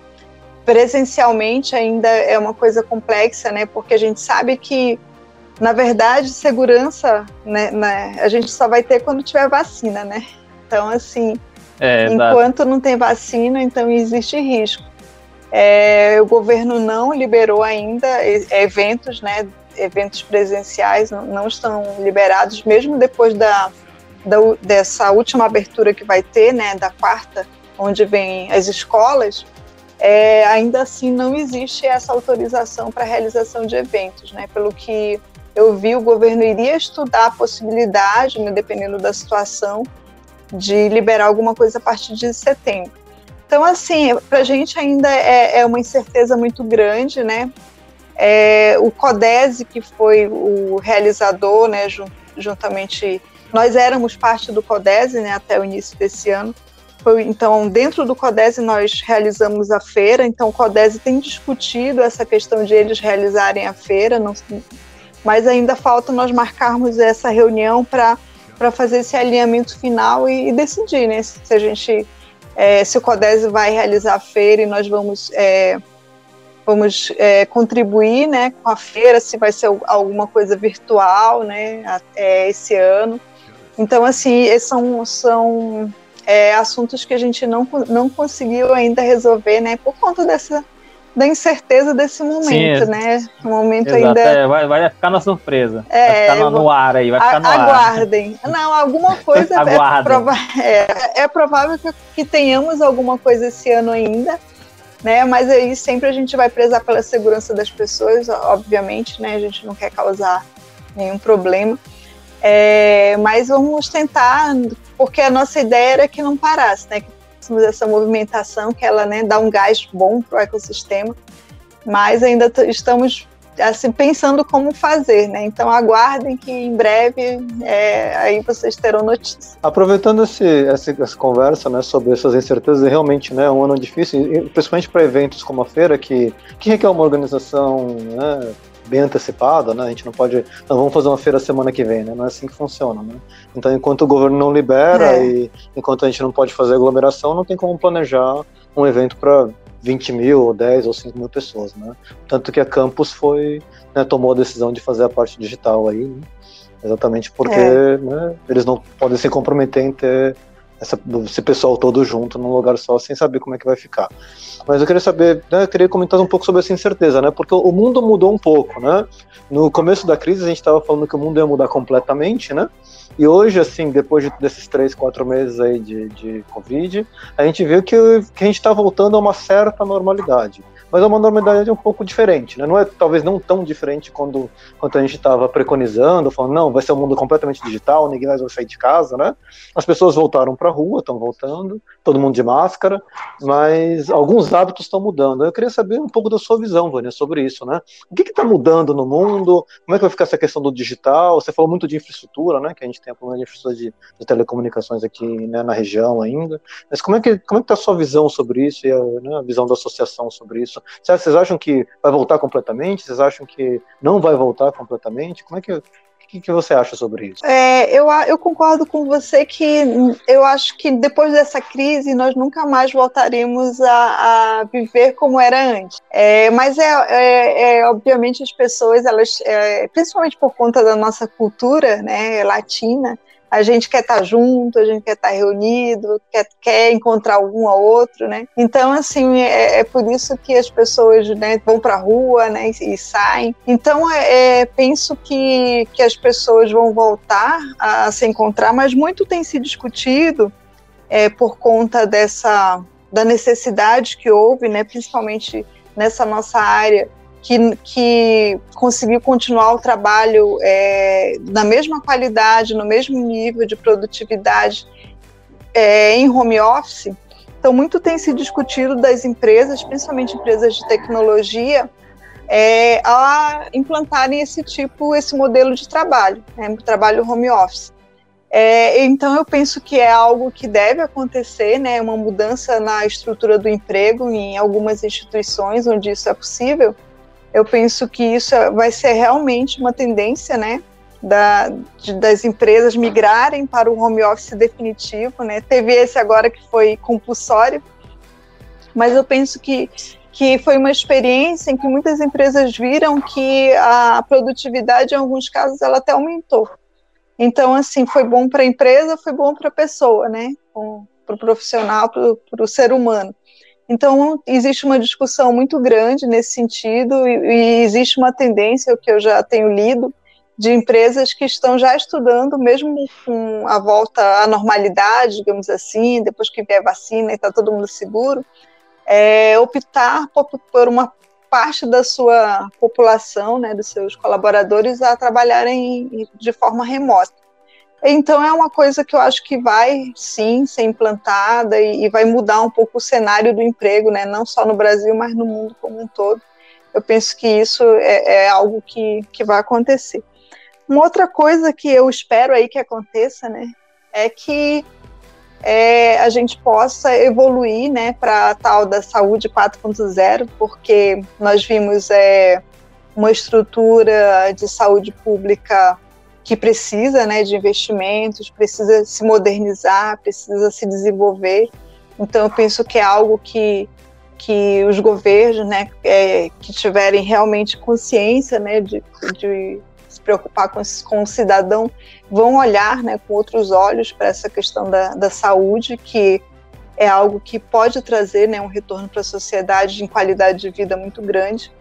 presencialmente 0.65 1.77
ainda 1.77 2.09
é 2.09 2.37
uma 2.37 2.53
coisa 2.53 2.83
complexa, 2.83 3.53
né? 3.53 3.65
Porque 3.65 3.95
a 3.95 3.99
gente 3.99 4.21
sabe 4.21 4.57
que 4.57 4.99
na 5.61 5.73
verdade, 5.73 6.29
segurança, 6.31 7.25
né, 7.45 7.71
né, 7.71 8.17
a 8.21 8.29
gente 8.29 8.51
só 8.51 8.67
vai 8.67 8.83
ter 8.83 9.01
quando 9.01 9.23
tiver 9.23 9.49
vacina, 9.49 10.05
né? 10.05 10.27
Então, 10.67 10.89
assim, 10.89 11.39
é, 11.79 12.07
enquanto 12.07 12.65
não 12.65 12.81
tem 12.81 12.97
vacina, 12.97 13.63
então 13.63 13.91
existe 13.91 14.39
risco. 14.39 14.83
É, 15.53 16.19
o 16.21 16.27
governo 16.27 16.81
não 16.81 17.13
liberou 17.13 17.63
ainda 17.63 18.09
eventos, 18.51 19.21
né? 19.21 19.47
Eventos 19.77 20.23
presenciais 20.23 21.11
não, 21.11 21.25
não 21.25 21.47
estão 21.47 21.97
liberados, 22.01 22.65
mesmo 22.65 22.99
depois 22.99 23.35
da, 23.35 23.71
da, 24.25 24.37
dessa 24.61 25.13
última 25.13 25.45
abertura 25.45 25.95
que 25.95 26.05
vai 26.05 26.23
ter, 26.23 26.53
né? 26.53 26.75
Da 26.75 26.91
quarta, 26.91 27.47
onde 27.79 28.05
vem 28.05 28.51
as 28.51 28.67
escolas 28.67 29.47
é, 29.99 30.45
ainda 30.45 30.83
assim 30.83 31.11
não 31.11 31.35
existe 31.35 31.87
essa 31.87 32.13
autorização 32.13 32.91
para 32.91 33.05
realização 33.05 33.65
de 33.65 33.77
eventos, 33.77 34.33
né? 34.33 34.47
Pelo 34.53 34.73
que 34.73 35.21
eu 35.55 35.77
vi, 35.77 35.95
o 35.95 36.01
governo 36.01 36.43
iria 36.43 36.77
estudar 36.77 37.27
a 37.27 37.31
possibilidade, 37.31 38.41
né, 38.41 38.51
dependendo 38.51 38.99
da 38.99 39.13
situação, 39.13 39.85
de 40.53 40.89
liberar 40.89 41.27
alguma 41.27 41.55
coisa 41.55 41.79
a 41.79 41.81
partir 41.81 42.15
de 42.15 42.33
setembro. 42.33 42.93
Então, 43.47 43.65
assim, 43.65 44.17
para 44.29 44.41
a 44.41 44.45
gente 44.45 44.79
ainda 44.79 45.11
é, 45.11 45.61
é, 45.61 45.67
uma 45.67 45.79
incerteza 45.79 46.37
muito 46.37 46.65
grande, 46.65 47.23
né? 47.23 47.51
É, 48.17 48.77
o 48.81 48.91
CODESE, 48.91 49.65
que 49.65 49.81
foi 49.81 50.27
o 50.27 50.77
realizador, 50.77 51.69
né, 51.69 51.87
juntamente, 52.37 53.21
nós 53.53 53.77
éramos 53.77 54.17
parte 54.17 54.51
do 54.53 54.63
CODESE, 54.63 55.21
né, 55.21 55.33
até 55.33 55.59
o 55.59 55.65
início 55.65 55.97
desse 55.99 56.31
ano, 56.31 56.55
então, 57.21 57.69
dentro 57.69 58.07
do 58.07 58.17
CODESE 58.17 58.63
nós 58.63 59.03
realizamos 59.05 59.71
a 59.71 59.79
feira, 59.79 60.27
então 60.27 60.49
o 60.49 60.53
CODESE 60.53 60.99
tem 60.99 61.21
discutido 61.21 62.01
essa 62.01 62.25
questão 62.25 62.65
de 62.65 62.73
eles 62.73 62.99
realizarem 62.99 63.67
a 63.67 63.75
feira, 63.75 64.19
não, 64.19 64.35
mas 65.25 65.47
ainda 65.47 65.75
falta 65.75 66.13
nós 66.13 66.31
marcarmos 66.31 66.99
essa 66.99 67.31
reunião 67.31 67.83
para 67.83 68.19
fazer 68.71 68.99
esse 68.99 69.17
alinhamento 69.17 69.79
final 69.79 70.29
e, 70.29 70.51
e, 70.51 70.53
decidir 70.53 71.09
né, 71.09 71.23
se 71.23 71.53
a 71.53 71.59
gente, 71.59 72.07
é, 72.55 72.85
se 72.85 72.99
o 72.99 73.01
CODESE 73.01 73.49
vai 73.49 73.71
realizar 73.73 74.15
a 74.15 74.21
feira 74.21 74.63
e 74.63 74.67
nós 74.67 74.87
vamos, 74.87 75.31
é, 75.33 75.79
vamos 76.67 77.11
é, 77.17 77.47
contribuir 77.47 78.27
né, 78.27 78.53
com 78.63 78.69
a 78.69 78.77
feira, 78.77 79.19
se 79.19 79.39
vai 79.39 79.51
ser 79.51 79.71
alguma 79.87 80.27
coisa 80.27 80.57
virtual 80.57 81.43
né, 81.43 82.01
é, 82.15 82.51
esse 82.51 82.75
ano. 82.75 83.19
Então, 83.79 84.05
assim, 84.05 84.57
são, 84.59 85.05
são 85.05 85.93
é, 86.27 86.55
assuntos 86.55 87.05
que 87.05 87.15
a 87.15 87.19
gente 87.19 87.47
não, 87.47 87.67
não 87.89 88.09
conseguiu 88.09 88.73
ainda 88.75 89.01
resolver, 89.01 89.61
né, 89.61 89.77
por 89.77 89.95
conta 89.99 90.25
dessa 90.25 90.65
da 91.15 91.27
incerteza 91.27 91.95
desse 91.95 92.23
momento, 92.23 92.85
Sim, 92.85 92.91
né? 92.91 93.25
O 93.45 93.49
momento 93.49 93.89
exato, 93.89 94.07
ainda 94.07 94.21
é, 94.21 94.47
vai, 94.47 94.67
vai 94.67 94.91
ficar 94.91 95.11
na 95.11 95.21
surpresa, 95.21 95.87
é, 95.89 96.27
vai 96.27 96.37
ficar 96.37 96.51
no, 96.51 96.59
no, 96.59 96.71
ar 96.71 96.97
aí, 96.97 97.11
vai 97.11 97.21
ficar 97.21 97.41
no 97.41 97.49
aguardem. 97.49 98.39
ar. 98.43 98.51
Não, 98.51 98.75
alguma 98.75 99.17
coisa 99.17 99.55
é, 99.63 100.03
prova 100.03 100.33
é, 100.61 101.23
é, 101.23 101.29
provável 101.29 101.79
que, 101.79 101.95
que 102.17 102.25
tenhamos 102.25 102.83
alguma 102.83 103.17
coisa 103.17 103.47
esse 103.47 103.71
ano 103.71 103.93
ainda, 103.93 104.39
né? 105.03 105.25
Mas 105.25 105.49
aí 105.49 105.77
sempre 105.77 106.09
a 106.09 106.13
gente 106.13 106.37
vai 106.37 106.49
prezar 106.49 106.83
pela 106.83 107.03
segurança 107.03 107.55
das 107.55 107.71
pessoas, 107.71 108.29
obviamente, 108.29 109.23
né? 109.23 109.37
A 109.37 109.41
gente 109.41 109.65
não 109.65 109.75
quer 109.75 109.91
causar 109.91 110.45
nenhum 110.97 111.19
problema. 111.19 111.79
É, 112.47 113.17
mas 113.19 113.49
vamos 113.49 113.89
tentar 113.89 114.53
porque 114.99 115.21
a 115.21 115.31
nossa 115.31 115.61
ideia 115.61 115.93
era 115.93 116.09
que 116.09 116.23
não 116.23 116.37
parasse, 116.37 116.87
né? 116.91 117.01
Que 117.01 117.11
essa 117.59 117.87
movimentação, 117.87 118.73
que 118.73 118.85
ela 118.85 119.07
né, 119.07 119.23
dá 119.23 119.39
um 119.39 119.51
gás 119.51 119.89
bom 119.93 120.21
para 120.23 120.39
o 120.39 120.43
ecossistema, 120.43 121.15
mas 121.85 122.23
ainda 122.23 122.51
estamos 122.67 123.27
assim 123.59 123.93
pensando 123.93 124.45
como 124.45 124.75
fazer, 124.75 125.29
né? 125.29 125.45
Então 125.45 125.71
aguardem 125.71 126.37
que 126.37 126.51
em 126.51 126.77
breve 126.77 127.47
é, 127.63 128.17
aí 128.17 128.41
vocês 128.41 128.77
terão 128.77 129.05
notícia. 129.05 129.57
Aproveitando 129.63 130.25
esse, 130.25 130.67
essa, 130.67 130.91
essa, 130.91 131.17
conversa, 131.17 131.71
né, 131.71 131.83
sobre 131.83 132.13
essas 132.13 132.35
incertezas, 132.35 132.89
realmente, 132.89 133.33
né, 133.33 133.45
é 133.45 133.51
um 133.51 133.63
ano 133.63 133.79
difícil, 133.79 134.51
principalmente 134.53 134.89
para 134.89 135.05
eventos 135.05 135.43
como 135.43 135.63
a 135.63 135.67
feira 135.67 135.97
que 135.97 136.35
que 136.59 136.71
requer 136.71 136.89
uma 136.89 137.03
organização, 137.03 137.97
né, 137.97 138.53
bem 138.87 139.01
antecipada, 139.01 139.75
né? 139.75 139.85
A 139.85 139.89
gente 139.89 140.05
não 140.05 140.13
pode, 140.13 140.45
não, 140.69 140.77
vamos 140.77 140.93
fazer 140.93 141.09
uma 141.09 141.19
feira 141.19 141.39
semana 141.39 141.73
que 141.73 141.85
vem, 141.85 142.05
né? 142.05 142.15
Não 142.15 142.25
é 142.25 142.29
assim 142.29 142.47
que 142.47 142.55
funciona, 142.55 143.03
né? 143.03 143.15
Então, 143.55 143.75
enquanto 143.75 144.03
o 144.03 144.07
governo 144.07 144.39
não 144.39 144.53
libera 144.53 145.17
é. 145.17 145.27
e 145.27 145.51
enquanto 145.77 146.05
a 146.05 146.11
gente 146.11 146.23
não 146.23 146.33
pode 146.33 146.53
fazer 146.53 146.75
aglomeração, 146.75 147.35
não 147.35 147.45
tem 147.45 147.57
como 147.57 147.79
planejar 147.79 148.43
um 148.77 148.87
evento 148.87 149.17
para 149.17 149.49
20 149.83 150.13
mil, 150.13 150.43
ou 150.43 150.55
10 150.55 150.87
ou 150.87 150.95
5 150.95 151.19
mil 151.19 151.29
pessoas, 151.29 151.75
né? 151.75 151.95
Tanto 152.27 152.51
que 152.51 152.61
a 152.61 152.65
Campus 152.65 153.13
foi, 153.13 153.63
né, 153.95 154.05
tomou 154.05 154.33
a 154.33 154.37
decisão 154.37 154.73
de 154.73 154.81
fazer 154.81 155.05
a 155.05 155.09
parte 155.09 155.39
digital 155.39 155.89
aí, 155.89 156.05
né? 156.05 156.21
exatamente 156.85 157.31
porque 157.33 157.55
é. 157.55 157.97
né, 157.97 158.35
eles 158.49 158.65
não 158.65 158.83
podem 158.99 159.17
se 159.17 159.29
comprometer 159.31 159.83
em 159.83 159.91
ter 159.91 160.37
essa, 160.81 160.99
esse 161.25 161.43
pessoal 161.43 161.77
todo 161.77 162.05
junto 162.05 162.39
num 162.39 162.53
lugar 162.53 162.77
só 162.79 162.99
sem 162.99 163.15
saber 163.15 163.41
como 163.41 163.55
é 163.55 163.59
que 163.59 163.67
vai 163.67 163.77
ficar. 163.77 164.09
Mas 164.67 164.81
eu 164.81 164.87
queria 164.87 165.01
saber, 165.01 165.43
né, 165.51 165.65
eu 165.65 165.69
queria 165.69 165.89
comentar 165.89 166.21
um 166.21 166.27
pouco 166.27 166.45
sobre 166.45 166.61
essa 166.61 166.73
incerteza, 166.73 167.21
né? 167.21 167.31
Porque 167.31 167.55
o 167.55 167.73
mundo 167.73 168.03
mudou 168.03 168.33
um 168.33 168.39
pouco, 168.39 168.81
né? 168.81 169.07
No 169.51 169.71
começo 169.71 170.07
da 170.07 170.17
crise 170.17 170.45
a 170.45 170.49
gente 170.49 170.57
estava 170.57 170.81
falando 170.81 171.07
que 171.07 171.17
o 171.17 171.19
mundo 171.19 171.39
ia 171.39 171.47
mudar 171.47 171.69
completamente, 171.69 172.53
né? 172.55 172.69
E 173.19 173.27
hoje, 173.27 173.61
assim, 173.61 173.91
depois 173.91 174.25
de, 174.25 174.33
desses 174.41 174.67
três, 174.67 174.95
quatro 174.95 175.25
meses 175.25 175.61
aí 175.61 175.79
de, 175.79 176.09
de 176.09 176.45
Covid, 176.51 177.07
a 177.37 177.45
gente 177.45 177.65
viu 177.65 177.83
que, 177.83 177.97
que 178.35 178.45
a 178.45 178.47
gente 178.47 178.57
está 178.57 178.73
voltando 178.73 179.17
a 179.17 179.21
uma 179.21 179.33
certa 179.33 179.85
normalidade 179.85 180.65
mas 180.95 181.03
é 181.03 181.07
uma 181.07 181.19
normalidade 181.19 181.69
um 181.73 181.75
pouco 181.75 182.05
diferente, 182.05 182.57
né? 182.57 182.69
Não 182.69 182.79
é 182.79 182.85
talvez 182.85 183.25
não 183.25 183.41
tão 183.41 183.65
diferente 183.65 184.13
quando, 184.13 184.49
quando 184.79 184.97
a 184.97 185.01
gente 185.01 185.17
estava 185.17 185.49
preconizando, 185.49 186.31
falando, 186.31 186.53
não, 186.53 186.71
vai 186.71 186.85
ser 186.85 186.93
um 186.93 186.97
mundo 186.97 187.17
completamente 187.17 187.61
digital, 187.65 188.09
ninguém 188.09 188.29
mais 188.29 188.41
vai 188.41 188.49
sair 188.49 188.65
de 188.65 188.79
casa, 188.79 189.17
né? 189.17 189.35
As 189.75 189.85
pessoas 189.85 190.15
voltaram 190.15 190.55
para 190.55 190.69
a 190.69 190.73
rua, 190.73 191.01
estão 191.01 191.19
voltando, 191.19 191.83
todo 192.05 192.21
mundo 192.21 192.35
de 192.35 192.43
máscara, 192.43 193.03
mas 193.41 194.11
alguns 194.11 194.53
hábitos 194.53 194.85
estão 194.85 195.01
mudando. 195.01 195.45
Eu 195.45 195.53
queria 195.53 195.71
saber 195.71 195.99
um 195.99 196.07
pouco 196.07 196.29
da 196.29 196.39
sua 196.39 196.59
visão, 196.59 196.91
Vânia, 196.91 197.11
sobre 197.11 197.43
isso, 197.43 197.65
né? 197.65 197.81
O 198.11 198.15
que 198.15 198.23
está 198.23 198.45
mudando 198.45 198.95
no 198.95 199.07
mundo? 199.07 199.67
Como 199.85 199.95
é 199.95 199.99
que 199.99 200.03
vai 200.03 200.11
ficar 200.11 200.25
essa 200.25 200.37
questão 200.37 200.61
do 200.61 200.71
digital? 200.71 201.41
Você 201.41 201.51
falou 201.51 201.69
muito 201.69 201.89
de 201.89 201.97
infraestrutura, 201.97 202.61
né? 202.61 202.75
Que 202.75 202.85
a 202.85 202.87
gente 202.87 203.01
tem 203.01 203.11
a 203.11 203.15
problema 203.15 203.39
de 203.39 203.45
infraestrutura 203.45 203.75
de, 203.75 203.95
de 204.21 204.27
telecomunicações 204.27 205.03
aqui 205.03 205.27
né, 205.27 205.63
na 205.63 205.73
região 205.73 206.21
ainda. 206.21 206.61
Mas 206.91 207.01
como 207.01 207.17
é 207.17 207.21
que 207.21 207.39
como 207.39 207.61
é 207.61 207.63
está 207.63 207.75
a 207.75 207.77
sua 207.77 207.97
visão 207.97 208.29
sobre 208.29 208.67
isso 208.67 208.87
e 208.87 208.93
a, 208.93 209.03
né, 209.03 209.37
a 209.39 209.43
visão 209.43 209.67
da 209.67 209.73
associação 209.73 210.31
sobre 210.31 210.63
isso? 210.63 210.83
Vocês 211.03 211.35
acham 211.35 211.57
que 211.57 211.87
vai 212.03 212.13
voltar 212.13 212.39
completamente? 212.39 213.05
Vocês 213.05 213.19
acham 213.19 213.47
que 213.47 213.81
não 214.03 214.21
vai 214.21 214.37
voltar 214.37 214.71
completamente? 214.73 215.43
Como 215.43 215.59
é 215.59 215.63
que 215.63 215.83
que, 216.35 216.41
que, 216.41 216.53
você 216.53 216.75
acha 216.75 216.97
sobre 216.97 217.27
isso? 217.27 217.45
É, 217.47 217.91
eu, 217.97 218.11
eu 218.27 218.37
concordo 218.37 218.85
com 218.85 219.05
você 219.05 219.45
que 219.45 219.85
eu 220.27 220.45
acho 220.45 220.77
que 220.77 220.91
depois 220.91 221.33
dessa 221.33 221.61
crise 221.61 222.15
nós 222.15 222.35
nunca 222.35 222.67
mais 222.67 222.93
voltaremos 222.93 223.81
a, 223.81 224.61
a 224.61 224.65
viver 224.65 225.13
como 225.13 225.41
era 225.41 225.61
antes. 225.61 226.01
É, 226.11 226.51
mas 226.51 226.77
é, 226.77 227.07
é, 227.09 227.79
é, 227.79 227.89
obviamente 227.89 228.43
as 228.43 228.51
pessoas, 228.51 229.05
elas, 229.05 229.41
é, 229.45 229.87
principalmente 229.89 230.37
por 230.37 230.55
conta 230.55 230.83
da 230.83 230.97
nossa 230.97 231.29
cultura, 231.29 232.03
né, 232.03 232.43
latina, 232.43 233.19
a 233.51 233.63
gente 233.63 233.89
quer 233.89 234.01
estar 234.01 234.19
tá 234.19 234.23
junto, 234.23 234.79
a 234.79 234.85
gente 234.85 235.03
quer 235.03 235.13
estar 235.13 235.29
tá 235.29 235.35
reunido, 235.35 236.21
quer, 236.31 236.47
quer 236.61 236.93
encontrar 236.93 237.39
um 237.39 237.69
ao 237.69 237.83
outro, 237.83 238.27
né? 238.29 238.49
Então, 238.57 238.93
assim, 238.93 239.41
é, 239.41 239.81
é 239.81 239.85
por 239.85 240.11
isso 240.11 240.37
que 240.37 240.55
as 240.55 240.69
pessoas 240.69 241.29
né, 241.31 241.61
vão 241.65 241.79
para 241.79 241.95
a 241.95 242.01
rua 242.01 242.51
né, 242.51 242.71
e, 242.71 242.95
e, 242.95 242.99
saem. 242.99 243.55
Então, 243.67 244.11
é, 244.11 244.61
é, 244.61 244.67
penso 244.67 245.17
que, 245.17 245.87
que 245.93 246.03
as 246.03 246.17
pessoas 246.17 246.71
vão 246.73 246.93
voltar 246.93 247.61
a, 247.79 248.07
a 248.07 248.13
se 248.13 248.27
encontrar, 248.27 248.73
mas 248.73 248.93
muito 248.93 249.25
tem 249.25 249.45
se 249.45 249.61
discutido 249.61 250.53
é, 251.09 251.29
por 251.29 251.59
conta 251.59 252.07
dessa 252.07 252.83
da 253.13 253.25
necessidade 253.25 254.17
que 254.17 254.29
houve, 254.29 254.69
né, 254.69 254.83
principalmente 254.83 255.65
nessa 255.95 256.27
nossa 256.27 256.59
área 256.59 257.09
que, 257.45 257.77
que 257.85 258.59
conseguiu 258.75 259.21
continuar 259.21 259.75
o 259.75 259.79
trabalho 259.79 260.59
é, 260.63 261.37
na 261.43 261.63
mesma 261.63 262.01
qualidade, 262.01 262.75
no 262.75 262.87
mesmo 262.87 263.21
nível 263.21 263.67
de 263.67 263.77
produtividade 263.77 264.89
é, 265.75 266.17
em 266.17 266.29
home 266.31 266.59
office. 266.59 267.15
Então, 267.59 267.71
muito 267.71 268.01
tem 268.01 268.17
se 268.17 268.33
discutido 268.33 268.97
das 268.97 269.27
empresas, 269.27 269.85
principalmente 269.85 270.35
empresas 270.35 270.75
de 270.75 270.89
tecnologia, 270.89 271.89
é, 272.49 273.03
a 273.05 273.67
implantarem 273.75 274.41
esse 274.41 274.63
tipo, 274.63 275.15
esse 275.15 275.37
modelo 275.37 275.75
de 275.75 275.87
trabalho, 275.87 276.43
né, 276.57 276.75
trabalho 276.83 277.31
home 277.31 277.51
office. 277.51 277.93
É, 278.49 279.05
então, 279.05 279.37
eu 279.37 279.45
penso 279.45 279.83
que 279.83 280.01
é 280.01 280.11
algo 280.11 280.51
que 280.51 280.67
deve 280.67 281.03
acontecer, 281.03 281.79
né, 281.79 282.01
uma 282.01 282.17
mudança 282.17 282.81
na 282.81 283.05
estrutura 283.05 283.59
do 283.59 283.69
emprego 283.69 284.31
em 284.31 284.57
algumas 284.57 285.05
instituições 285.05 285.87
onde 285.87 286.11
isso 286.11 286.29
é 286.29 286.35
possível, 286.35 286.95
eu 287.55 287.65
penso 287.65 288.09
que 288.09 288.25
isso 288.25 288.57
vai 288.73 288.91
ser 288.91 289.13
realmente 289.13 289.81
uma 289.81 289.93
tendência, 289.93 290.57
né? 290.57 290.83
Da, 291.23 291.71
de, 291.97 292.13
das 292.15 292.45
empresas 292.45 292.97
migrarem 292.97 293.65
para 293.65 293.91
o 293.91 293.99
home 293.99 294.23
office 294.25 294.51
definitivo, 294.51 295.45
né? 295.45 295.61
Teve 295.61 295.95
esse 295.95 296.19
agora 296.19 296.51
que 296.51 296.69
foi 296.69 296.97
compulsório, 296.97 297.81
mas 298.93 299.15
eu 299.15 299.23
penso 299.23 299.61
que, 299.61 299.89
que 300.33 300.59
foi 300.59 300.77
uma 300.77 300.91
experiência 300.91 301.71
em 301.71 301.77
que 301.77 301.87
muitas 301.87 302.21
empresas 302.21 302.77
viram 302.77 303.21
que 303.21 303.73
a 303.77 304.23
produtividade, 304.29 305.15
em 305.15 305.19
alguns 305.19 305.49
casos, 305.49 305.81
ela 305.81 305.99
até 305.99 306.11
aumentou. 306.11 306.69
Então, 307.39 307.73
assim, 307.73 308.05
foi 308.05 308.25
bom 308.25 308.49
para 308.49 308.63
a 308.63 308.67
empresa, 308.67 309.17
foi 309.17 309.33
bom 309.33 309.55
para 309.55 309.69
a 309.69 309.73
pessoa, 309.73 310.29
né? 310.29 310.53
Para 311.25 311.37
o 311.37 311.39
profissional, 311.39 312.11
para 312.11 312.63
o 312.65 312.67
ser 312.67 312.93
humano. 312.93 313.35
Então, 313.89 314.43
existe 314.47 314.87
uma 314.87 314.99
discussão 314.99 315.53
muito 315.53 315.79
grande 315.79 316.27
nesse 316.27 316.53
sentido, 316.53 317.27
e, 317.29 317.37
e 317.37 317.83
existe 317.83 318.19
uma 318.19 318.33
tendência, 318.33 318.95
o 318.95 318.97
que 318.97 319.11
eu 319.11 319.21
já 319.21 319.43
tenho 319.43 319.73
lido, 319.73 320.13
de 320.57 320.73
empresas 320.73 321.35
que 321.35 321.45
estão 321.45 321.79
já 321.79 321.97
estudando, 321.97 322.57
mesmo 322.59 322.95
com 323.25 323.67
a 323.67 323.79
volta 323.79 324.43
à 324.43 324.47
normalidade, 324.47 325.37
digamos 325.37 325.69
assim, 325.69 326.23
depois 326.23 326.49
que 326.49 326.63
vier 326.63 326.83
vacina 326.83 327.33
e 327.33 327.35
está 327.35 327.51
todo 327.53 327.73
mundo 327.73 327.89
seguro, 327.89 328.45
é, 329.05 329.59
optar 329.59 330.29
por, 330.73 330.89
uma 330.89 331.13
parte 331.51 331.87
da 331.87 332.03
sua 332.03 332.69
população, 332.81 333.59
né, 333.59 333.75
dos 333.75 333.89
seus 333.89 334.17
colaboradores, 334.17 335.03
a 335.03 335.17
trabalharem 335.17 336.29
de 336.35 336.53
forma 336.53 336.85
remota. 336.85 337.44
Então 338.07 338.45
é 338.45 338.53
uma 338.53 338.69
coisa 338.69 339.03
que 339.03 339.17
eu 339.17 339.21
acho 339.21 339.43
que 339.43 339.57
vai 339.57 340.13
sim 340.15 340.67
ser 340.67 340.83
implantada 340.83 341.81
e, 341.81 342.05
e 342.05 342.09
vai 342.11 342.27
mudar 342.27 342.61
um 342.61 342.69
pouco 342.69 342.99
o 342.99 343.01
cenário 343.01 343.55
do 343.55 343.63
emprego, 343.63 344.11
né, 344.11 344.27
não 344.27 344.45
só 344.45 344.67
no 344.67 344.75
Brasil, 344.75 345.15
mas 345.15 345.35
no 345.35 345.47
mundo 345.47 345.75
como 345.81 345.99
um 346.03 346.07
todo. 346.07 346.41
Eu 346.93 347.01
penso 347.01 347.35
que 347.35 347.49
isso 347.49 347.83
é, 347.83 348.45
é 348.45 348.49
algo 348.51 348.83
que, 348.83 349.23
que 349.33 349.43
vai 349.43 349.59
acontecer. 349.59 350.23
Uma 350.87 351.03
outra 351.03 351.27
coisa 351.27 351.73
que 351.73 351.89
eu 351.89 352.11
espero 352.11 352.53
aí 352.53 352.69
que 352.69 352.79
aconteça, 352.79 353.49
né, 353.49 353.73
é 354.13 354.29
que 354.29 354.85
é, 355.63 356.19
a 356.19 356.29
gente 356.29 356.59
possa 356.59 357.17
evoluir 357.17 357.91
né, 357.91 358.13
para 358.13 358.51
a 358.51 358.55
tal 358.55 358.85
da 358.85 359.01
saúde 359.01 359.49
4.0, 359.49 360.47
porque 360.59 361.25
nós 361.41 361.65
vimos 361.65 362.11
é, 362.11 362.63
uma 363.17 363.31
estrutura 363.31 364.53
de 364.55 364.69
saúde 364.69 365.11
pública 365.11 365.99
que 366.45 366.55
precisa 366.55 367.27
né, 367.27 367.43
de 367.43 367.57
investimentos, 367.57 368.51
precisa 368.51 369.05
se 369.07 369.25
modernizar, 369.25 370.21
precisa 370.21 370.71
se 370.71 370.87
desenvolver. 370.87 371.71
Então, 372.19 372.45
eu 372.45 372.51
penso 372.51 372.85
que 372.85 372.99
é 372.99 373.03
algo 373.03 373.41
que, 373.43 373.89
que 374.37 374.85
os 374.85 375.01
governos 375.01 375.67
né, 375.67 375.89
é, 376.05 376.51
que 376.61 376.71
tiverem 376.71 377.23
realmente 377.23 377.79
consciência 377.79 378.59
né, 378.59 378.83
de, 378.83 379.03
de 379.39 379.81
preocupar 380.23 380.69
com, 380.69 380.83
com 381.07 381.23
o 381.23 381.27
cidadão 381.27 381.91
vão 382.31 382.57
olhar 382.57 383.03
né, 383.03 383.19
com 383.27 383.35
outros 383.35 383.71
olhos 383.71 384.13
para 384.13 384.27
essa 384.27 384.51
questão 384.51 384.91
da, 384.91 385.15
da 385.15 385.31
saúde, 385.31 385.97
que 385.97 386.43
é 386.95 387.09
algo 387.09 387.41
que 387.41 387.59
pode 387.59 388.03
trazer 388.03 388.49
né, 388.49 388.61
um 388.61 388.67
retorno 388.67 389.09
para 389.09 389.23
a 389.23 389.25
sociedade 389.25 390.05
em 390.05 390.07
qualidade 390.07 390.59
de 390.59 390.71
vida 390.71 390.95
muito 390.95 391.23
grande. 391.23 391.73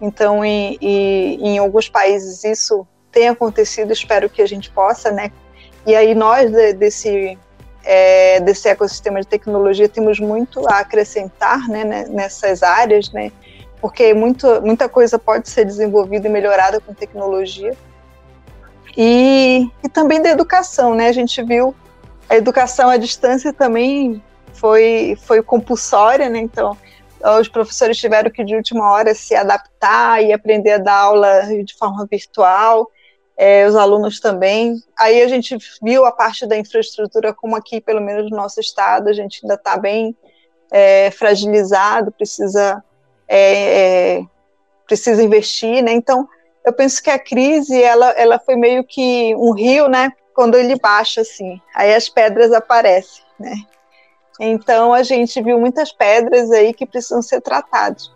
Então, 0.00 0.44
em, 0.44 0.76
em 0.80 1.58
alguns 1.58 1.88
países 1.88 2.42
isso 2.44 2.86
tem 3.10 3.28
acontecido, 3.28 3.92
espero 3.92 4.28
que 4.28 4.42
a 4.42 4.46
gente 4.46 4.70
possa, 4.70 5.10
né? 5.10 5.30
E 5.86 5.94
aí 5.94 6.14
nós 6.14 6.50
desse 6.76 7.38
é, 7.84 8.40
desse 8.40 8.68
ecossistema 8.68 9.20
de 9.20 9.26
tecnologia 9.26 9.88
temos 9.88 10.20
muito 10.20 10.68
a 10.68 10.80
acrescentar, 10.80 11.66
né, 11.68 11.84
nessas 11.84 12.62
áreas, 12.62 13.10
né? 13.12 13.32
Porque 13.80 14.12
muito, 14.12 14.60
muita 14.60 14.88
coisa 14.88 15.18
pode 15.18 15.48
ser 15.48 15.64
desenvolvida 15.64 16.28
e 16.28 16.30
melhorada 16.30 16.80
com 16.80 16.92
tecnologia. 16.92 17.74
E, 18.96 19.70
e 19.82 19.88
também 19.88 20.20
da 20.20 20.28
educação, 20.28 20.94
né? 20.94 21.08
A 21.08 21.12
gente 21.12 21.42
viu 21.42 21.74
a 22.28 22.36
educação 22.36 22.90
à 22.90 22.96
distância 22.96 23.52
também 23.52 24.22
foi, 24.52 25.16
foi 25.22 25.42
compulsória, 25.42 26.28
né? 26.28 26.40
Então, 26.40 26.76
os 27.40 27.48
professores 27.48 27.96
tiveram 27.96 28.30
que, 28.30 28.44
de 28.44 28.54
última 28.54 28.90
hora, 28.90 29.14
se 29.14 29.34
adaptar 29.34 30.22
e 30.22 30.32
aprender 30.32 30.72
a 30.72 30.78
dar 30.78 30.96
aula 30.96 31.42
de 31.64 31.74
forma 31.74 32.06
virtual, 32.10 32.90
é, 33.38 33.64
os 33.68 33.76
alunos 33.76 34.18
também. 34.18 34.82
Aí 34.98 35.22
a 35.22 35.28
gente 35.28 35.56
viu 35.80 36.04
a 36.04 36.10
parte 36.10 36.44
da 36.44 36.58
infraestrutura, 36.58 37.32
como 37.32 37.54
aqui, 37.54 37.80
pelo 37.80 38.00
menos 38.00 38.28
no 38.28 38.36
nosso 38.36 38.58
estado, 38.58 39.08
a 39.08 39.12
gente 39.12 39.38
ainda 39.44 39.54
está 39.54 39.76
bem 39.76 40.16
é, 40.72 41.12
fragilizado, 41.12 42.10
precisa, 42.10 42.82
é, 43.28 44.16
é, 44.18 44.24
precisa 44.84 45.22
investir, 45.22 45.84
né? 45.84 45.92
Então, 45.92 46.28
eu 46.64 46.72
penso 46.72 47.00
que 47.00 47.10
a 47.10 47.18
crise 47.18 47.80
ela, 47.80 48.10
ela 48.10 48.40
foi 48.40 48.56
meio 48.56 48.82
que 48.82 49.32
um 49.36 49.52
rio, 49.52 49.88
né? 49.88 50.12
Quando 50.34 50.56
ele 50.56 50.76
baixa 50.76 51.20
assim, 51.20 51.60
aí 51.74 51.94
as 51.94 52.08
pedras 52.08 52.52
aparecem, 52.52 53.24
né? 53.38 53.54
Então 54.40 54.92
a 54.92 55.02
gente 55.02 55.40
viu 55.42 55.58
muitas 55.58 55.92
pedras 55.92 56.50
aí 56.50 56.72
que 56.72 56.86
precisam 56.86 57.22
ser 57.22 57.40
tratadas. 57.40 58.12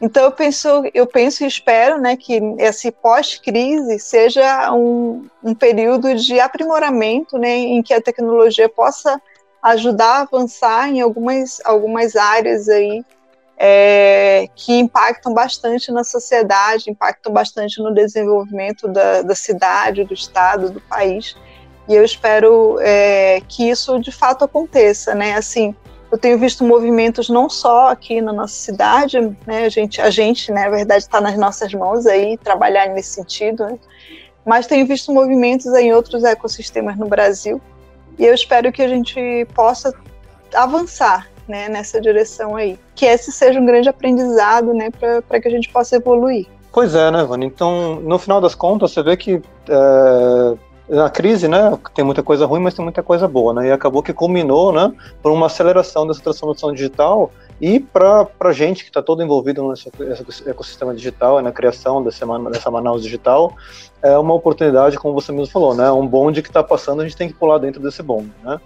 Então 0.00 0.24
eu 0.24 0.32
penso, 0.32 0.68
eu 0.92 1.06
penso 1.06 1.42
e 1.42 1.46
espero, 1.46 1.98
né, 1.98 2.16
que 2.16 2.38
esse 2.58 2.90
pós-crise 2.90 3.98
seja 3.98 4.72
um, 4.72 5.26
um 5.42 5.54
período 5.54 6.14
de 6.14 6.38
aprimoramento, 6.38 7.38
né, 7.38 7.56
em 7.56 7.82
que 7.82 7.94
a 7.94 8.00
tecnologia 8.00 8.68
possa 8.68 9.20
ajudar 9.62 10.18
a 10.18 10.20
avançar 10.20 10.88
em 10.88 11.00
algumas 11.00 11.60
algumas 11.64 12.14
áreas 12.14 12.68
aí 12.68 13.02
é, 13.56 14.48
que 14.54 14.74
impactam 14.74 15.32
bastante 15.32 15.90
na 15.90 16.04
sociedade, 16.04 16.90
impactam 16.90 17.32
bastante 17.32 17.80
no 17.80 17.92
desenvolvimento 17.92 18.86
da, 18.86 19.22
da 19.22 19.34
cidade, 19.34 20.04
do 20.04 20.12
estado, 20.12 20.70
do 20.70 20.80
país. 20.82 21.34
E 21.88 21.94
eu 21.94 22.04
espero 22.04 22.78
é, 22.80 23.40
que 23.48 23.68
isso 23.68 23.98
de 23.98 24.12
fato 24.12 24.44
aconteça, 24.44 25.14
né? 25.14 25.34
Assim, 25.34 25.74
eu 26.10 26.18
tenho 26.18 26.38
visto 26.38 26.64
movimentos 26.64 27.28
não 27.28 27.48
só 27.48 27.88
aqui 27.88 28.20
na 28.20 28.32
nossa 28.32 28.54
cidade, 28.54 29.20
né? 29.46 29.64
A 29.64 29.68
gente, 29.68 30.00
a 30.00 30.10
gente, 30.10 30.52
né, 30.52 30.64
na 30.64 30.70
verdade, 30.70 31.02
está 31.02 31.20
nas 31.20 31.36
nossas 31.36 31.72
mãos 31.74 32.06
aí 32.06 32.38
trabalhar 32.38 32.88
nesse 32.88 33.14
sentido, 33.14 33.64
né? 33.64 33.78
mas 34.44 34.66
tenho 34.66 34.86
visto 34.86 35.12
movimentos 35.12 35.66
em 35.66 35.92
outros 35.92 36.22
ecossistemas 36.22 36.96
no 36.96 37.08
Brasil. 37.08 37.60
E 38.16 38.24
eu 38.24 38.32
espero 38.32 38.72
que 38.72 38.80
a 38.80 38.88
gente 38.88 39.46
possa 39.54 39.92
avançar 40.54 41.28
né, 41.48 41.68
nessa 41.68 42.00
direção 42.00 42.54
aí. 42.54 42.78
Que 42.94 43.06
esse 43.06 43.32
seja 43.32 43.60
um 43.60 43.66
grande 43.66 43.88
aprendizado 43.88 44.72
né, 44.72 44.90
para 44.90 45.40
que 45.40 45.48
a 45.48 45.50
gente 45.50 45.68
possa 45.70 45.96
evoluir. 45.96 46.46
Pois 46.72 46.94
é, 46.94 47.10
né, 47.10 47.24
Vani? 47.24 47.46
Então, 47.46 47.96
no 47.96 48.18
final 48.18 48.40
das 48.40 48.54
contas, 48.54 48.92
você 48.92 49.02
vê 49.02 49.16
que 49.16 49.42
é, 49.68 50.56
a 50.90 51.10
crise, 51.10 51.48
né, 51.48 51.76
tem 51.94 52.04
muita 52.04 52.22
coisa 52.22 52.46
ruim, 52.46 52.60
mas 52.60 52.74
tem 52.74 52.84
muita 52.84 53.02
coisa 53.02 53.26
boa, 53.26 53.52
né? 53.52 53.68
E 53.68 53.72
acabou 53.72 54.02
que 54.02 54.12
culminou, 54.12 54.72
né, 54.72 54.92
por 55.22 55.32
uma 55.32 55.46
aceleração 55.46 56.06
dessa 56.06 56.22
transformação 56.22 56.72
digital 56.72 57.32
e 57.60 57.80
para 57.80 58.28
a 58.38 58.52
gente 58.52 58.84
que 58.84 58.90
está 58.90 59.02
todo 59.02 59.22
envolvido 59.22 59.66
nesse 59.68 59.90
ecossistema 60.46 60.94
digital, 60.94 61.40
na 61.42 61.50
criação 61.50 62.02
dessa, 62.02 62.26
dessa 62.50 62.70
Manaus 62.70 63.02
Digital, 63.02 63.54
é 64.02 64.16
uma 64.16 64.34
oportunidade, 64.34 64.98
como 64.98 65.14
você 65.14 65.32
mesmo 65.32 65.52
falou, 65.52 65.74
né? 65.74 65.90
Um 65.90 66.06
bonde 66.06 66.42
que 66.42 66.48
está 66.48 66.62
passando, 66.62 67.00
a 67.00 67.04
gente 67.04 67.16
tem 67.16 67.28
que 67.28 67.34
pular 67.34 67.58
dentro 67.58 67.82
desse 67.82 68.02
bonde, 68.02 68.30
né? 68.44 68.60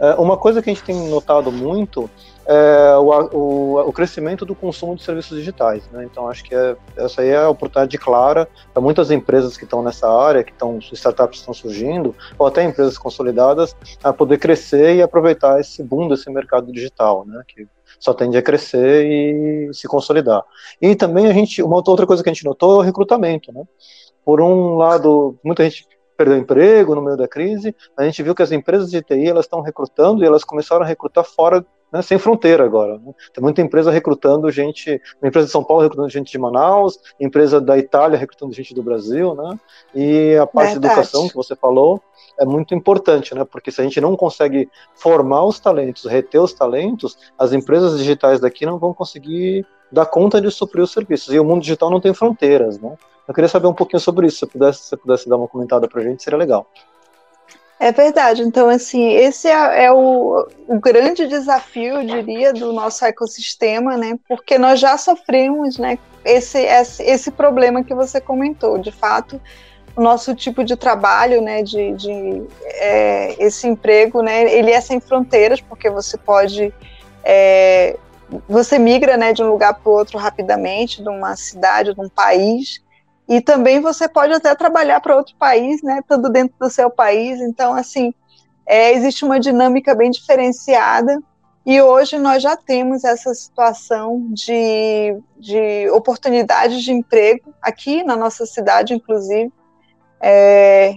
É, 0.00 0.14
uma 0.14 0.36
coisa 0.36 0.62
que 0.62 0.70
a 0.70 0.72
gente 0.72 0.84
tem 0.84 1.08
notado 1.08 1.50
muito 1.50 2.08
é 2.50 2.96
o, 2.96 3.36
o, 3.36 3.88
o 3.88 3.92
crescimento 3.92 4.46
do 4.46 4.54
consumo 4.54 4.96
de 4.96 5.02
serviços 5.02 5.36
digitais. 5.36 5.86
Né? 5.92 6.08
Então, 6.10 6.26
acho 6.28 6.42
que 6.42 6.54
é, 6.54 6.74
essa 6.96 7.20
aí 7.20 7.28
é 7.28 7.36
a 7.36 7.50
oportunidade 7.50 7.98
clara 7.98 8.48
para 8.72 8.80
muitas 8.80 9.10
empresas 9.10 9.58
que 9.58 9.64
estão 9.64 9.82
nessa 9.82 10.10
área, 10.10 10.42
que 10.42 10.52
estão 10.52 10.78
startups 10.78 11.40
estão 11.40 11.52
surgindo, 11.52 12.14
ou 12.38 12.46
até 12.46 12.64
empresas 12.64 12.96
consolidadas, 12.96 13.76
a 14.02 14.14
poder 14.14 14.38
crescer 14.38 14.96
e 14.96 15.02
aproveitar 15.02 15.60
esse 15.60 15.82
boom 15.82 16.08
desse 16.08 16.30
mercado 16.30 16.72
digital, 16.72 17.26
né? 17.26 17.42
que 17.46 17.68
só 18.00 18.14
tende 18.14 18.38
a 18.38 18.42
crescer 18.42 19.04
e 19.04 19.74
se 19.74 19.86
consolidar. 19.86 20.42
E 20.80 20.96
também 20.96 21.26
a 21.26 21.32
gente, 21.34 21.62
uma 21.62 21.76
outra 21.76 22.06
coisa 22.06 22.22
que 22.22 22.30
a 22.30 22.32
gente 22.32 22.46
notou 22.46 22.76
é 22.76 22.78
o 22.78 22.86
recrutamento. 22.86 23.52
Né? 23.52 23.62
Por 24.24 24.40
um 24.40 24.76
lado, 24.76 25.38
muita 25.44 25.64
gente 25.64 25.86
perdeu 26.16 26.38
emprego 26.38 26.94
no 26.94 27.02
meio 27.02 27.16
da 27.16 27.28
crise, 27.28 27.76
a 27.96 28.04
gente 28.04 28.22
viu 28.24 28.34
que 28.34 28.42
as 28.42 28.50
empresas 28.50 28.90
de 28.90 29.00
TI 29.00 29.28
elas 29.28 29.44
estão 29.44 29.60
recrutando 29.60 30.24
e 30.24 30.26
elas 30.26 30.42
começaram 30.42 30.82
a 30.82 30.86
recrutar 30.86 31.24
fora, 31.24 31.64
né, 31.92 32.02
sem 32.02 32.18
fronteira 32.18 32.64
agora. 32.64 32.98
Né? 32.98 33.12
Tem 33.32 33.42
muita 33.42 33.62
empresa 33.62 33.90
recrutando 33.90 34.50
gente, 34.50 35.00
uma 35.20 35.28
empresa 35.28 35.46
de 35.46 35.52
São 35.52 35.64
Paulo 35.64 35.82
recrutando 35.82 36.08
gente 36.08 36.30
de 36.30 36.38
Manaus, 36.38 36.98
empresa 37.18 37.60
da 37.60 37.78
Itália 37.78 38.18
recrutando 38.18 38.52
gente 38.52 38.74
do 38.74 38.82
Brasil, 38.82 39.34
né? 39.34 39.58
E 39.94 40.36
a 40.36 40.46
parte 40.46 40.72
Verdade. 40.72 40.80
de 40.80 41.00
educação 41.00 41.28
que 41.28 41.34
você 41.34 41.56
falou 41.56 42.00
é 42.38 42.44
muito 42.44 42.74
importante, 42.74 43.34
né? 43.34 43.44
Porque 43.44 43.70
se 43.70 43.80
a 43.80 43.84
gente 43.84 44.00
não 44.00 44.16
consegue 44.16 44.68
formar 44.94 45.44
os 45.44 45.58
talentos, 45.58 46.04
reter 46.04 46.40
os 46.40 46.52
talentos, 46.52 47.18
as 47.38 47.52
empresas 47.52 47.98
digitais 47.98 48.40
daqui 48.40 48.64
não 48.64 48.78
vão 48.78 48.94
conseguir 48.94 49.66
dar 49.90 50.06
conta 50.06 50.40
de 50.40 50.50
suprir 50.50 50.82
os 50.82 50.92
serviços. 50.92 51.32
E 51.32 51.40
o 51.40 51.44
mundo 51.44 51.62
digital 51.62 51.90
não 51.90 52.00
tem 52.00 52.12
fronteiras, 52.12 52.78
né? 52.78 52.96
Eu 53.26 53.34
queria 53.34 53.48
saber 53.48 53.66
um 53.66 53.74
pouquinho 53.74 54.00
sobre 54.00 54.26
isso. 54.26 54.38
Se 54.38 54.40
você 54.40 54.46
pudesse, 54.46 54.82
se 54.84 54.96
pudesse 54.96 55.28
dar 55.28 55.36
uma 55.36 55.48
comentada 55.48 55.88
para 55.88 56.00
a 56.00 56.04
gente, 56.04 56.22
seria 56.22 56.38
legal. 56.38 56.66
É 57.80 57.92
verdade. 57.92 58.42
Então, 58.42 58.68
assim, 58.68 59.08
esse 59.12 59.46
é, 59.46 59.84
é 59.84 59.92
o, 59.92 60.48
o, 60.66 60.80
grande 60.80 61.26
desafio, 61.28 62.00
eu 62.00 62.04
diria, 62.04 62.52
do 62.52 62.72
nosso 62.72 63.04
ecossistema, 63.04 63.96
né? 63.96 64.18
Porque 64.28 64.58
nós 64.58 64.80
já 64.80 64.98
sofremos, 64.98 65.78
né? 65.78 65.98
Esse, 66.24 66.58
esse, 66.58 67.02
esse 67.04 67.30
problema 67.30 67.84
que 67.84 67.94
você 67.94 68.20
comentou. 68.20 68.78
De 68.78 68.90
fato, 68.90 69.40
o 69.94 70.00
nosso 70.00 70.34
tipo 70.34 70.64
de 70.64 70.76
trabalho, 70.76 71.40
né? 71.40 71.62
De, 71.62 71.92
de 71.92 72.42
é, 72.64 73.36
esse 73.38 73.68
emprego, 73.68 74.22
né? 74.22 74.52
Ele 74.52 74.72
é 74.72 74.80
sem 74.80 74.98
fronteiras, 74.98 75.60
porque 75.60 75.88
você 75.88 76.18
pode 76.18 76.74
é, 77.22 77.96
você 78.48 78.78
migra 78.78 79.16
né, 79.16 79.32
de 79.32 79.42
um 79.42 79.50
lugar 79.50 79.74
para 79.74 79.90
o 79.90 79.94
outro 79.94 80.18
rapidamente, 80.18 81.02
de 81.02 81.08
uma 81.08 81.34
cidade, 81.36 81.94
de 81.94 82.00
um 82.00 82.08
país, 82.08 82.82
e 83.28 83.42
também 83.42 83.80
você 83.80 84.08
pode 84.08 84.32
até 84.32 84.54
trabalhar 84.54 85.00
para 85.00 85.14
outro 85.14 85.36
país, 85.36 85.82
né, 85.82 85.98
estando 85.98 86.30
dentro 86.30 86.56
do 86.58 86.70
seu 86.70 86.88
país. 86.88 87.38
Então, 87.40 87.74
assim, 87.74 88.14
é, 88.66 88.92
existe 88.94 89.24
uma 89.24 89.38
dinâmica 89.38 89.94
bem 89.94 90.10
diferenciada. 90.10 91.20
E 91.66 91.82
hoje 91.82 92.16
nós 92.16 92.42
já 92.42 92.56
temos 92.56 93.04
essa 93.04 93.34
situação 93.34 94.26
de, 94.30 95.14
de 95.38 95.90
oportunidades 95.90 96.82
de 96.82 96.90
emprego 96.90 97.52
aqui 97.60 98.02
na 98.02 98.16
nossa 98.16 98.46
cidade, 98.46 98.94
inclusive, 98.94 99.52
é, 100.18 100.94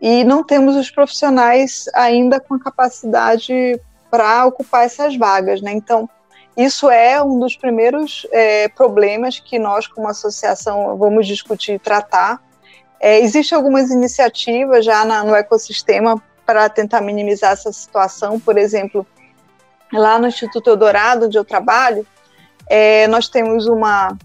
e 0.00 0.24
não 0.24 0.42
temos 0.42 0.76
os 0.76 0.90
profissionais 0.90 1.84
ainda 1.94 2.40
com 2.40 2.54
a 2.54 2.60
capacidade 2.60 3.78
para 4.10 4.46
ocupar 4.46 4.86
essas 4.86 5.14
vagas, 5.16 5.60
né? 5.60 5.72
Então, 5.72 6.08
isso 6.56 6.88
é 6.88 7.20
um 7.20 7.38
dos 7.38 7.56
primeiros 7.56 8.26
é, 8.30 8.68
problemas 8.68 9.40
que 9.40 9.58
nós, 9.58 9.86
como 9.86 10.08
associação, 10.08 10.96
vamos 10.96 11.26
discutir 11.26 11.72
e 11.72 11.78
tratar. 11.78 12.40
É, 13.00 13.18
Existem 13.20 13.56
algumas 13.56 13.90
iniciativas 13.90 14.84
já 14.84 15.04
na, 15.04 15.24
no 15.24 15.34
ecossistema 15.34 16.22
para 16.46 16.68
tentar 16.68 17.00
minimizar 17.00 17.52
essa 17.52 17.72
situação. 17.72 18.38
Por 18.38 18.56
exemplo, 18.56 19.04
lá 19.92 20.16
no 20.18 20.28
Instituto 20.28 20.70
Eldorado, 20.70 21.26
onde 21.26 21.36
eu 21.36 21.44
trabalho, 21.44 22.06
é, 22.68 23.08
nós 23.08 23.28
temos 23.28 23.66
uma, 23.66 24.16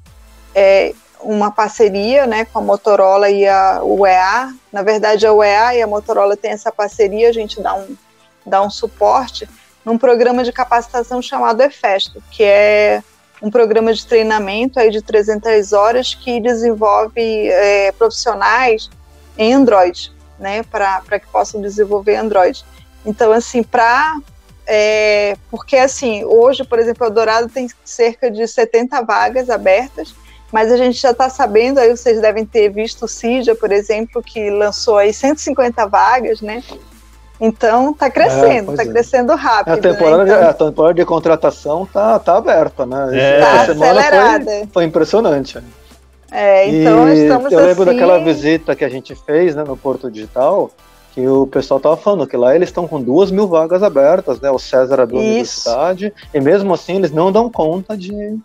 é, 0.54 0.94
uma 1.22 1.50
parceria 1.50 2.28
né, 2.28 2.46
com 2.46 2.60
a 2.60 2.62
Motorola 2.62 3.28
e 3.30 3.48
a 3.48 3.82
UEA. 3.84 4.54
Na 4.72 4.84
verdade, 4.84 5.26
a 5.26 5.34
UEA 5.34 5.76
e 5.76 5.82
a 5.82 5.88
Motorola 5.88 6.38
têm 6.38 6.52
essa 6.52 6.72
parceria, 6.72 7.30
a 7.30 7.34
gente 7.34 7.60
dá 7.60 7.74
um, 7.74 7.98
dá 8.46 8.62
um 8.62 8.70
suporte 8.70 9.50
num 9.86 9.98
programa 9.98 10.44
de 10.44 10.52
capacitação 10.52 11.22
chamado 11.22 11.62
EFESTO, 11.62 12.22
que 12.32 12.44
é 12.44 13.04
um 13.42 13.50
programa 13.50 13.94
de 13.94 14.06
treinamento 14.06 14.80
aí 14.80 14.90
de 14.90 15.02
300 15.02 15.72
horas 15.74 16.14
que 16.14 16.42
desenvolve 16.42 17.48
é, 17.50 17.92
profissionais 17.94 18.90
em 19.38 19.54
Android, 19.54 20.12
né, 20.38 20.64
para 20.64 21.20
que 21.20 21.28
possam 21.28 21.62
desenvolver 21.62 22.16
Android. 22.16 22.64
Então, 23.06 23.32
assim, 23.32 23.64
para 23.64 24.18
é, 24.72 25.36
porque 25.50 25.78
assim, 25.78 26.24
hoje, 26.24 26.64
por 26.64 26.78
exemplo, 26.78 27.08
o 27.08 27.10
Dourado 27.10 27.50
tem 27.50 27.68
cerca 27.84 28.30
de 28.30 28.48
70 28.48 29.02
vagas 29.02 29.50
abertas, 29.50 30.14
mas 30.52 30.72
a 30.72 30.78
gente 30.78 31.00
já 31.00 31.10
está 31.10 31.28
sabendo, 31.28 31.80
aí 31.80 31.90
vocês 31.90 32.22
devem 32.22 32.46
ter 32.46 32.70
visto 32.70 33.06
o 33.06 33.08
CIDA, 33.08 33.56
por 33.56 33.72
exemplo, 33.72 34.22
que 34.22 34.52
lançou 34.52 34.98
aí 34.98 35.12
150 35.12 35.88
vagas, 35.88 36.42
né? 36.42 36.64
Então 37.40 37.92
está 37.92 38.10
crescendo, 38.10 38.72
está 38.72 38.84
é, 38.84 38.88
é. 38.88 38.90
crescendo 38.90 39.36
rápido. 39.36 39.74
A 39.74 39.78
temporada, 39.78 40.24
né? 40.26 40.32
então, 40.32 40.40
de, 40.40 40.50
a 40.50 40.54
temporada 40.54 40.94
de 40.96 41.06
contratação 41.06 41.84
está 41.84 42.20
tá 42.20 42.38
aberta, 42.38 42.86
né? 42.86 43.10
É. 43.14 43.40
Tá 43.40 43.62
acelerada. 43.62 44.46
Foi, 44.46 44.68
foi, 44.74 44.84
impressionante. 44.84 45.58
É, 46.32 46.68
então 46.68 47.10
e 47.10 47.24
estamos 47.24 47.52
Eu 47.52 47.60
lembro 47.60 47.84
assim... 47.84 47.94
daquela 47.94 48.20
visita 48.20 48.76
que 48.76 48.84
a 48.84 48.90
gente 48.90 49.16
fez 49.16 49.56
né, 49.56 49.64
no 49.64 49.78
Porto 49.78 50.12
Digital, 50.12 50.70
que 51.14 51.28
o 51.28 51.48
pessoal 51.48 51.78
estava 51.78 51.98
falando 51.98 52.28
que 52.28 52.38
lá 52.38 52.56
eles 52.56 52.70
estão 52.70 52.88
com 52.88 53.02
duas 53.02 53.32
mil 53.32 53.48
vagas 53.48 53.82
abertas, 53.82 54.40
né? 54.40 54.52
O 54.52 54.60
César 54.60 55.00
é 55.00 55.06
dono 55.06 55.40
da 55.40 55.46
cidade, 55.46 56.14
e 56.34 56.40
mesmo 56.40 56.74
assim 56.74 56.98
eles 56.98 57.12
não 57.12 57.32
dão 57.32 57.50
conta 57.50 57.98
de, 57.98 58.38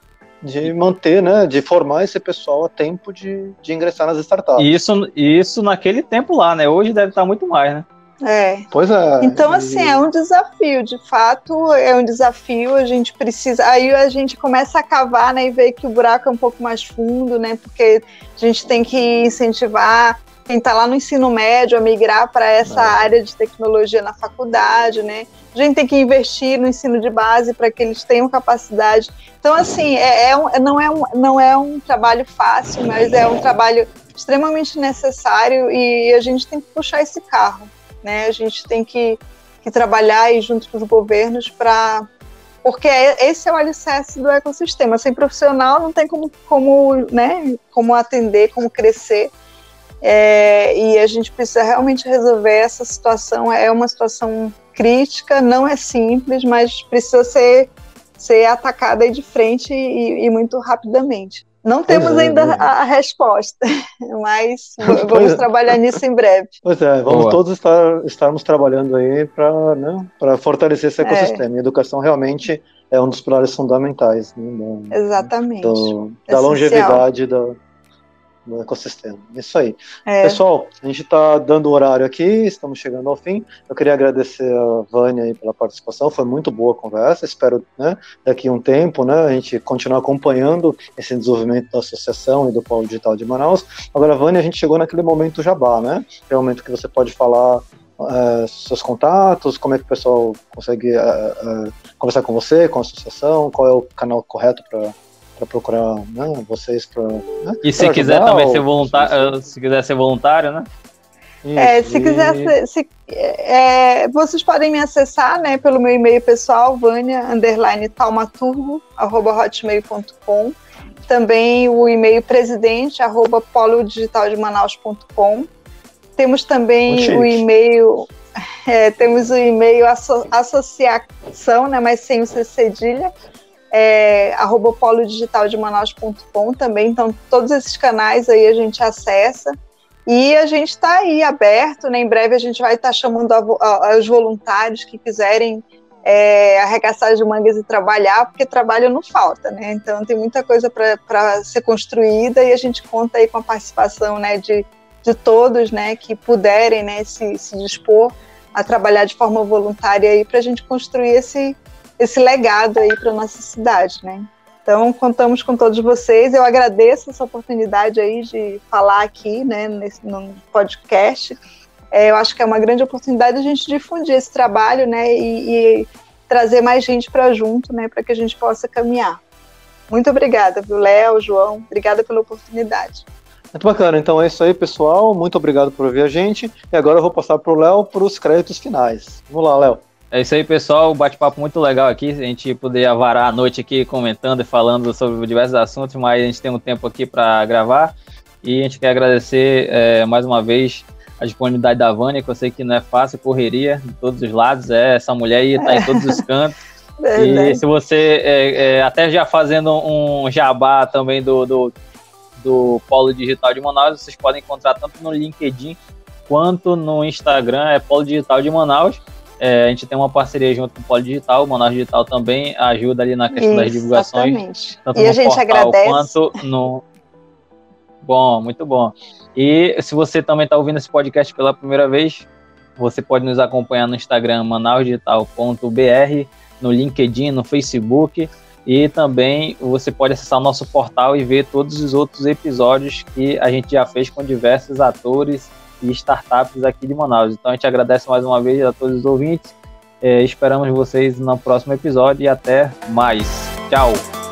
de 0.42 0.72
manter, 0.72 1.22
né, 1.22 1.46
de 1.46 1.60
formar 1.60 2.04
esse 2.04 2.18
pessoal 2.20 2.64
a 2.64 2.68
tempo 2.68 3.12
de, 3.12 3.50
de 3.60 3.72
ingressar 3.72 4.06
nas 4.06 4.18
startups. 4.18 4.64
Isso, 4.64 5.10
isso 5.14 5.62
naquele 5.62 6.02
tempo 6.02 6.36
lá, 6.36 6.54
né? 6.54 6.68
Hoje 6.68 6.92
deve 6.92 7.08
estar 7.08 7.26
muito 7.26 7.46
mais, 7.46 7.74
né? 7.74 7.84
É. 8.22 8.62
Pois 8.70 8.90
é. 8.90 9.20
Então, 9.24 9.52
assim, 9.52 9.82
é 9.82 9.96
um 9.96 10.10
desafio, 10.10 10.82
de 10.82 10.98
fato, 11.08 11.72
é 11.72 11.94
um 11.94 12.04
desafio, 12.04 12.74
a 12.74 12.84
gente 12.84 13.12
precisa. 13.12 13.64
Aí 13.66 13.92
a 13.92 14.08
gente 14.08 14.36
começa 14.36 14.78
a 14.78 14.82
cavar, 14.82 15.34
né, 15.34 15.46
e 15.46 15.50
ver 15.50 15.72
que 15.72 15.86
o 15.86 15.90
buraco 15.90 16.28
é 16.28 16.32
um 16.32 16.36
pouco 16.36 16.62
mais 16.62 16.84
fundo, 16.84 17.38
né? 17.38 17.58
Porque 17.60 18.02
a 18.36 18.38
gente 18.38 18.66
tem 18.66 18.84
que 18.84 19.24
incentivar 19.24 20.20
quem 20.44 20.58
está 20.58 20.74
lá 20.74 20.86
no 20.86 20.94
ensino 20.94 21.30
médio 21.30 21.78
a 21.78 21.80
migrar 21.80 22.30
para 22.30 22.46
essa 22.46 22.80
é. 22.80 22.84
área 22.84 23.22
de 23.22 23.34
tecnologia 23.34 24.02
na 24.02 24.12
faculdade, 24.12 25.02
né? 25.02 25.26
A 25.54 25.58
gente 25.58 25.74
tem 25.74 25.86
que 25.86 25.96
investir 25.96 26.58
no 26.58 26.68
ensino 26.68 27.00
de 27.00 27.08
base 27.08 27.54
para 27.54 27.70
que 27.70 27.82
eles 27.82 28.04
tenham 28.04 28.28
capacidade. 28.28 29.10
Então, 29.38 29.54
assim, 29.54 29.96
é, 29.96 30.30
é 30.30 30.36
um, 30.36 30.48
não, 30.60 30.80
é 30.80 30.90
um, 30.90 31.02
não 31.14 31.40
é 31.40 31.56
um 31.56 31.80
trabalho 31.80 32.26
fácil, 32.26 32.86
mas 32.86 33.12
é 33.12 33.26
um 33.26 33.40
trabalho 33.40 33.88
extremamente 34.14 34.78
necessário 34.78 35.70
e 35.70 36.12
a 36.12 36.20
gente 36.20 36.46
tem 36.46 36.60
que 36.60 36.66
puxar 36.72 37.02
esse 37.02 37.20
carro 37.20 37.68
né? 38.04 38.26
A 38.26 38.30
gente 38.30 38.62
tem 38.64 38.84
que, 38.84 39.18
que 39.62 39.70
trabalhar 39.70 40.24
aí 40.24 40.40
junto 40.40 40.68
com 40.68 40.76
os 40.76 40.84
governos 40.84 41.48
para 41.48 42.06
porque 42.64 42.88
é, 42.88 43.28
esse 43.28 43.46
é 43.46 43.52
o 43.52 43.56
alicerce 43.56 44.18
do 44.18 44.30
ecossistema. 44.30 44.96
Sem 44.96 45.12
profissional 45.12 45.80
não 45.80 45.92
tem 45.92 46.08
como, 46.08 46.30
como, 46.48 46.94
né, 47.12 47.56
como 47.70 47.94
atender, 47.94 48.52
como 48.54 48.70
crescer. 48.70 49.30
É, 50.00 50.74
e 50.76 50.98
a 50.98 51.06
gente 51.06 51.30
precisa 51.30 51.62
realmente 51.62 52.08
resolver 52.08 52.56
essa 52.56 52.82
situação. 52.82 53.52
É 53.52 53.70
uma 53.70 53.86
situação 53.86 54.52
crítica, 54.72 55.42
não 55.42 55.68
é 55.68 55.76
simples, 55.76 56.42
mas 56.42 56.82
precisa 56.84 57.22
ser, 57.22 57.68
ser 58.16 58.46
atacada 58.46 59.10
de 59.10 59.22
frente 59.22 59.74
e, 59.74 60.24
e 60.24 60.30
muito 60.30 60.58
rapidamente. 60.58 61.46
Não 61.64 61.82
temos 61.82 62.16
é, 62.18 62.22
ainda 62.22 62.42
é. 62.42 62.56
a, 62.60 62.84
resposta, 62.84 63.66
mas 64.20 64.74
vamos 65.08 65.32
é. 65.32 65.36
trabalhar 65.36 65.78
nisso 65.78 66.04
em 66.04 66.14
breve. 66.14 66.48
Pois 66.62 66.80
é, 66.82 67.00
vamos 67.02 67.22
Boa. 67.22 67.30
todos 67.30 67.52
estar, 67.52 68.04
estarmos 68.04 68.42
trabalhando 68.42 68.94
aí 68.96 69.24
para 69.24 69.74
né, 69.74 70.06
fortalecer 70.38 70.88
esse 70.88 71.00
ecossistema. 71.00 71.54
É. 71.54 71.56
E 71.56 71.56
a 71.56 71.60
educação 71.60 72.00
realmente 72.00 72.62
é 72.90 73.00
um 73.00 73.08
dos 73.08 73.20
pilares 73.20 73.54
fundamentais. 73.54 74.34
Né, 74.36 74.82
Exatamente. 74.92 75.62
Do, 75.62 76.12
da 76.28 76.38
longevidade 76.38 77.26
da, 77.26 77.46
no 78.46 78.60
ecossistema. 78.60 79.18
Isso 79.34 79.58
aí. 79.58 79.74
É. 80.04 80.24
Pessoal, 80.24 80.66
a 80.82 80.86
gente 80.86 81.02
está 81.02 81.38
dando 81.38 81.70
horário 81.70 82.04
aqui, 82.04 82.22
estamos 82.22 82.78
chegando 82.78 83.08
ao 83.08 83.16
fim. 83.16 83.44
Eu 83.68 83.74
queria 83.74 83.94
agradecer 83.94 84.52
a 84.52 84.82
Vânia 84.90 85.34
pela 85.34 85.54
participação, 85.54 86.10
foi 86.10 86.24
muito 86.24 86.50
boa 86.50 86.72
a 86.72 86.76
conversa. 86.76 87.24
Espero, 87.24 87.64
né, 87.78 87.96
daqui 88.24 88.48
a 88.48 88.52
um 88.52 88.60
tempo, 88.60 89.04
né, 89.04 89.14
a 89.14 89.30
gente 89.30 89.58
continuar 89.60 89.98
acompanhando 89.98 90.76
esse 90.96 91.16
desenvolvimento 91.16 91.70
da 91.70 91.78
associação 91.78 92.48
e 92.48 92.52
do 92.52 92.62
Polo 92.62 92.86
Digital 92.86 93.16
de 93.16 93.24
Manaus. 93.24 93.64
Agora, 93.94 94.16
Vânia, 94.16 94.40
a 94.40 94.44
gente 94.44 94.58
chegou 94.58 94.78
naquele 94.78 95.02
momento 95.02 95.42
jabá, 95.42 95.80
né? 95.80 96.04
É 96.28 96.36
o 96.36 96.40
momento 96.40 96.62
que 96.62 96.70
você 96.70 96.88
pode 96.88 97.12
falar 97.12 97.60
Uh, 97.96 98.46
seus 98.48 98.82
contatos, 98.82 99.56
como 99.56 99.76
é 99.76 99.78
que 99.78 99.84
o 99.84 99.86
pessoal 99.86 100.32
consegue 100.52 100.96
uh, 100.96 100.98
uh, 101.68 101.72
conversar 101.96 102.22
com 102.22 102.32
você, 102.32 102.68
com 102.68 102.80
a 102.80 102.82
associação, 102.82 103.52
qual 103.52 103.68
é 103.68 103.72
o 103.72 103.82
canal 103.82 104.20
correto 104.20 104.64
para 104.68 104.92
para 105.36 105.46
procurar 105.46 105.94
né, 106.08 106.44
vocês 106.48 106.86
para. 106.86 107.02
Né, 107.02 107.54
e 107.62 107.72
se 107.72 107.88
quiser 107.90 108.24
também 108.24 108.50
ser 108.50 108.60
voluntário, 108.60 109.42
se 109.42 109.60
quiser 109.60 109.82
ser 109.82 109.94
voluntário, 109.94 110.52
né? 110.52 110.64
é, 111.44 111.82
se 111.82 112.00
quiser, 112.00 112.34
se, 112.34 112.66
se 112.66 112.88
é, 113.06 114.08
vocês 114.08 114.42
podem 114.42 114.70
me 114.70 114.78
acessar, 114.78 115.38
né, 115.40 115.58
pelo 115.58 115.78
meu 115.78 115.94
e-mail 115.94 116.20
pessoal, 116.20 116.76
vânia, 116.76 117.22
underline 117.24 117.88
talmaturgo, 117.88 118.82
arroba 118.96 119.36
hotmail.com. 119.36 120.52
Também 121.06 121.68
o 121.68 121.86
e-mail 121.86 122.22
presidente, 122.22 123.02
arroba 123.02 123.42
polodigitaldeManaus.com. 123.42 125.44
Temos 126.16 126.44
também 126.44 127.14
o 127.14 127.24
e-mail, 127.24 128.08
é, 128.66 128.90
temos 128.90 129.30
o 129.30 129.36
e-mail 129.36 129.86
asso, 129.86 130.26
associação, 130.30 131.68
né, 131.68 131.78
mas 131.78 132.00
sem 132.00 132.22
o 132.22 132.26
C 132.26 132.42
cedilha, 132.42 133.12
é, 133.76 134.32
arroba 134.34 134.72
polodigitaldeManaus.com 134.72 136.54
também, 136.54 136.90
então 136.90 137.12
todos 137.28 137.50
esses 137.50 137.76
canais 137.76 138.28
aí 138.28 138.46
a 138.46 138.54
gente 138.54 138.80
acessa 138.80 139.50
e 140.06 140.36
a 140.36 140.46
gente 140.46 140.68
está 140.68 140.98
aí 140.98 141.24
aberto, 141.24 141.90
né? 141.90 141.98
em 141.98 142.08
breve 142.08 142.36
a 142.36 142.38
gente 142.38 142.62
vai 142.62 142.74
estar 142.74 142.90
tá 142.90 142.92
chamando 142.92 143.32
a, 143.32 143.38
a, 143.38 143.98
os 143.98 144.06
voluntários 144.06 144.84
que 144.84 144.96
quiserem 144.96 145.60
é, 146.04 146.60
arregaçar 146.60 147.10
as 147.10 147.20
mangas 147.22 147.56
e 147.56 147.64
trabalhar, 147.64 148.26
porque 148.26 148.46
trabalho 148.46 148.88
não 148.90 149.02
falta, 149.02 149.50
né? 149.50 149.72
Então 149.72 150.04
tem 150.04 150.16
muita 150.16 150.44
coisa 150.44 150.70
para 150.70 151.42
ser 151.42 151.62
construída 151.62 152.44
e 152.44 152.52
a 152.52 152.56
gente 152.56 152.80
conta 152.80 153.18
aí 153.18 153.26
com 153.26 153.38
a 153.38 153.42
participação 153.42 154.20
né, 154.20 154.38
de, 154.38 154.64
de 155.02 155.14
todos 155.14 155.72
né, 155.72 155.96
que 155.96 156.14
puderem 156.14 156.84
né, 156.84 157.02
se, 157.02 157.36
se 157.38 157.58
dispor 157.58 158.12
a 158.52 158.62
trabalhar 158.62 159.04
de 159.04 159.16
forma 159.16 159.42
voluntária 159.42 160.10
aí 160.10 160.24
para 160.24 160.38
a 160.38 160.42
gente 160.42 160.62
construir 160.62 161.08
esse, 161.08 161.56
esse 161.98 162.20
legado 162.20 162.78
aí 162.78 162.94
para 162.96 163.12
nossa 163.12 163.40
cidade, 163.40 164.00
né? 164.02 164.24
Então, 164.62 164.92
contamos 164.94 165.42
com 165.42 165.56
todos 165.56 165.78
vocês. 165.78 166.32
Eu 166.32 166.42
agradeço 166.42 167.10
essa 167.10 167.22
oportunidade 167.22 168.00
aí 168.00 168.22
de 168.22 168.60
falar 168.70 169.02
aqui, 169.02 169.44
né, 169.44 169.68
nesse, 169.68 170.04
no 170.06 170.34
podcast. 170.50 171.38
É, 171.90 172.10
eu 172.10 172.16
acho 172.16 172.34
que 172.34 172.42
é 172.42 172.46
uma 172.46 172.58
grande 172.58 172.82
oportunidade 172.82 173.38
a 173.38 173.42
gente 173.42 173.66
difundir 173.66 174.14
esse 174.14 174.32
trabalho, 174.32 174.86
né, 174.86 175.14
e, 175.14 175.80
e 175.82 175.88
trazer 176.26 176.62
mais 176.62 176.82
gente 176.82 177.10
para 177.10 177.34
junto, 177.34 177.74
né, 177.74 177.88
para 177.88 178.02
que 178.02 178.10
a 178.10 178.16
gente 178.16 178.34
possa 178.36 178.66
caminhar. 178.66 179.20
Muito 179.90 180.08
obrigada, 180.08 180.62
viu, 180.62 180.78
Léo, 180.78 181.20
João. 181.20 181.62
Obrigada 181.66 182.02
pela 182.02 182.20
oportunidade. 182.20 183.04
Muito 183.52 183.64
bacana. 183.64 183.98
Então 183.98 184.20
é 184.20 184.26
isso 184.26 184.42
aí, 184.42 184.52
pessoal. 184.52 185.14
Muito 185.14 185.36
obrigado 185.36 185.70
por 185.70 185.86
ouvir 185.86 186.02
a 186.02 186.08
gente. 186.08 186.50
E 186.72 186.76
agora 186.76 186.98
eu 186.98 187.02
vou 187.02 187.10
passar 187.10 187.38
para 187.38 187.52
o 187.52 187.54
Léo 187.54 187.84
para 187.84 188.02
os 188.02 188.18
créditos 188.18 188.58
finais. 188.58 189.22
Vamos 189.30 189.48
lá, 189.48 189.58
Léo. 189.58 189.78
É 190.14 190.20
isso 190.20 190.32
aí, 190.32 190.44
pessoal. 190.44 190.94
Bate-papo 190.94 191.40
muito 191.40 191.58
legal 191.58 191.88
aqui. 191.88 192.08
A 192.08 192.14
gente 192.14 192.54
poderia 192.54 192.94
varar 192.94 193.26
a 193.26 193.32
noite 193.32 193.60
aqui 193.60 193.84
comentando 193.84 194.42
e 194.42 194.44
falando 194.44 194.94
sobre 194.94 195.26
diversos 195.26 195.56
assuntos, 195.56 195.96
mas 195.96 196.22
a 196.22 196.24
gente 196.24 196.40
tem 196.40 196.52
um 196.52 196.58
tempo 196.60 196.86
aqui 196.86 197.04
para 197.04 197.44
gravar. 197.44 197.96
E 198.40 198.60
a 198.60 198.62
gente 198.62 198.78
quer 198.78 198.90
agradecer 198.90 199.68
é, 199.68 200.04
mais 200.04 200.24
uma 200.24 200.40
vez 200.40 200.84
a 201.18 201.24
disponibilidade 201.24 201.80
da 201.80 201.92
Vânia, 201.92 202.22
que 202.22 202.28
eu 202.28 202.34
sei 202.36 202.52
que 202.52 202.62
não 202.62 202.76
é 202.76 202.80
fácil, 202.80 203.18
correria 203.18 203.82
de 203.84 203.92
todos 203.94 204.22
os 204.22 204.30
lados. 204.30 204.70
É, 204.70 204.94
essa 204.94 205.12
mulher 205.16 205.38
aí 205.38 205.54
está 205.54 205.74
em 205.74 205.82
todos 205.82 206.04
os 206.04 206.20
cantos. 206.22 206.56
e 207.02 207.52
se 207.56 207.66
você, 207.66 208.22
é, 208.22 208.76
é, 208.76 208.82
até 208.84 209.10
já 209.10 209.26
fazendo 209.26 209.72
um 209.84 210.30
jabá 210.30 210.86
também 210.86 211.24
do, 211.24 211.44
do, 211.44 211.72
do 212.44 212.80
Polo 212.86 213.12
Digital 213.12 213.52
de 213.52 213.60
Manaus, 213.60 214.00
vocês 214.00 214.14
podem 214.14 214.40
encontrar 214.40 214.74
tanto 214.74 215.02
no 215.02 215.10
LinkedIn 215.10 215.76
quanto 216.28 216.76
no 216.76 217.04
Instagram, 217.04 217.70
é 217.70 217.80
Polo 217.80 218.04
Digital 218.04 218.40
de 218.40 218.48
Manaus. 218.48 219.02
É, 219.38 219.64
a 219.64 219.68
gente 219.68 219.86
tem 219.86 219.96
uma 219.96 220.08
parceria 220.08 220.54
junto 220.54 220.74
com 220.74 220.80
o 220.80 220.84
Polo 220.84 221.02
Digital, 221.02 221.44
o 221.44 221.46
Manaus 221.46 221.72
Digital 221.72 222.04
também 222.04 222.56
ajuda 222.56 223.02
ali 223.02 223.16
na 223.16 223.28
questão 223.28 223.56
das 223.56 223.72
divulgações. 223.72 224.78
Tanto 224.84 225.00
e 225.00 225.06
a 225.06 225.12
gente 225.12 225.38
agradece. 225.38 225.88
Quanto 225.88 226.32
no. 226.44 226.82
Bom, 228.02 228.40
muito 228.42 228.64
bom. 228.64 228.92
E 229.36 229.76
se 229.80 229.94
você 229.94 230.22
também 230.22 230.44
está 230.44 230.56
ouvindo 230.56 230.76
esse 230.76 230.88
podcast 230.88 231.34
pela 231.34 231.52
primeira 231.52 231.88
vez, 231.88 232.28
você 232.76 233.00
pode 233.02 233.24
nos 233.24 233.38
acompanhar 233.38 233.88
no 233.88 233.94
Instagram 233.94 234.44
manausdigital.br, 234.44 236.28
no 236.60 236.70
LinkedIn, 236.70 237.30
no 237.30 237.42
Facebook 237.42 238.28
e 238.66 238.88
também 238.88 239.56
você 239.60 239.92
pode 239.92 240.14
acessar 240.14 240.38
o 240.38 240.42
nosso 240.42 240.66
portal 240.66 241.14
e 241.16 241.24
ver 241.24 241.44
todos 241.46 241.80
os 241.80 241.92
outros 241.92 242.24
episódios 242.24 243.04
que 243.14 243.38
a 243.38 243.50
gente 243.50 243.72
já 243.72 243.84
fez 243.84 244.08
com 244.08 244.24
diversos 244.24 244.80
atores 244.80 245.50
e 245.82 245.90
startups 245.90 246.64
aqui 246.64 246.86
de 246.86 246.94
Manaus. 246.94 247.34
Então 247.34 247.50
a 247.50 247.54
gente 247.54 247.66
agradece 247.66 248.08
mais 248.08 248.24
uma 248.24 248.40
vez 248.40 248.62
a 248.62 248.72
todos 248.72 248.98
os 248.98 249.04
ouvintes. 249.04 249.54
É, 250.02 250.22
esperamos 250.22 250.68
vocês 250.68 251.18
no 251.18 251.38
próximo 251.38 251.72
episódio 251.72 252.24
e 252.24 252.28
até 252.28 252.70
mais. 252.90 253.26
Tchau! 253.70 254.23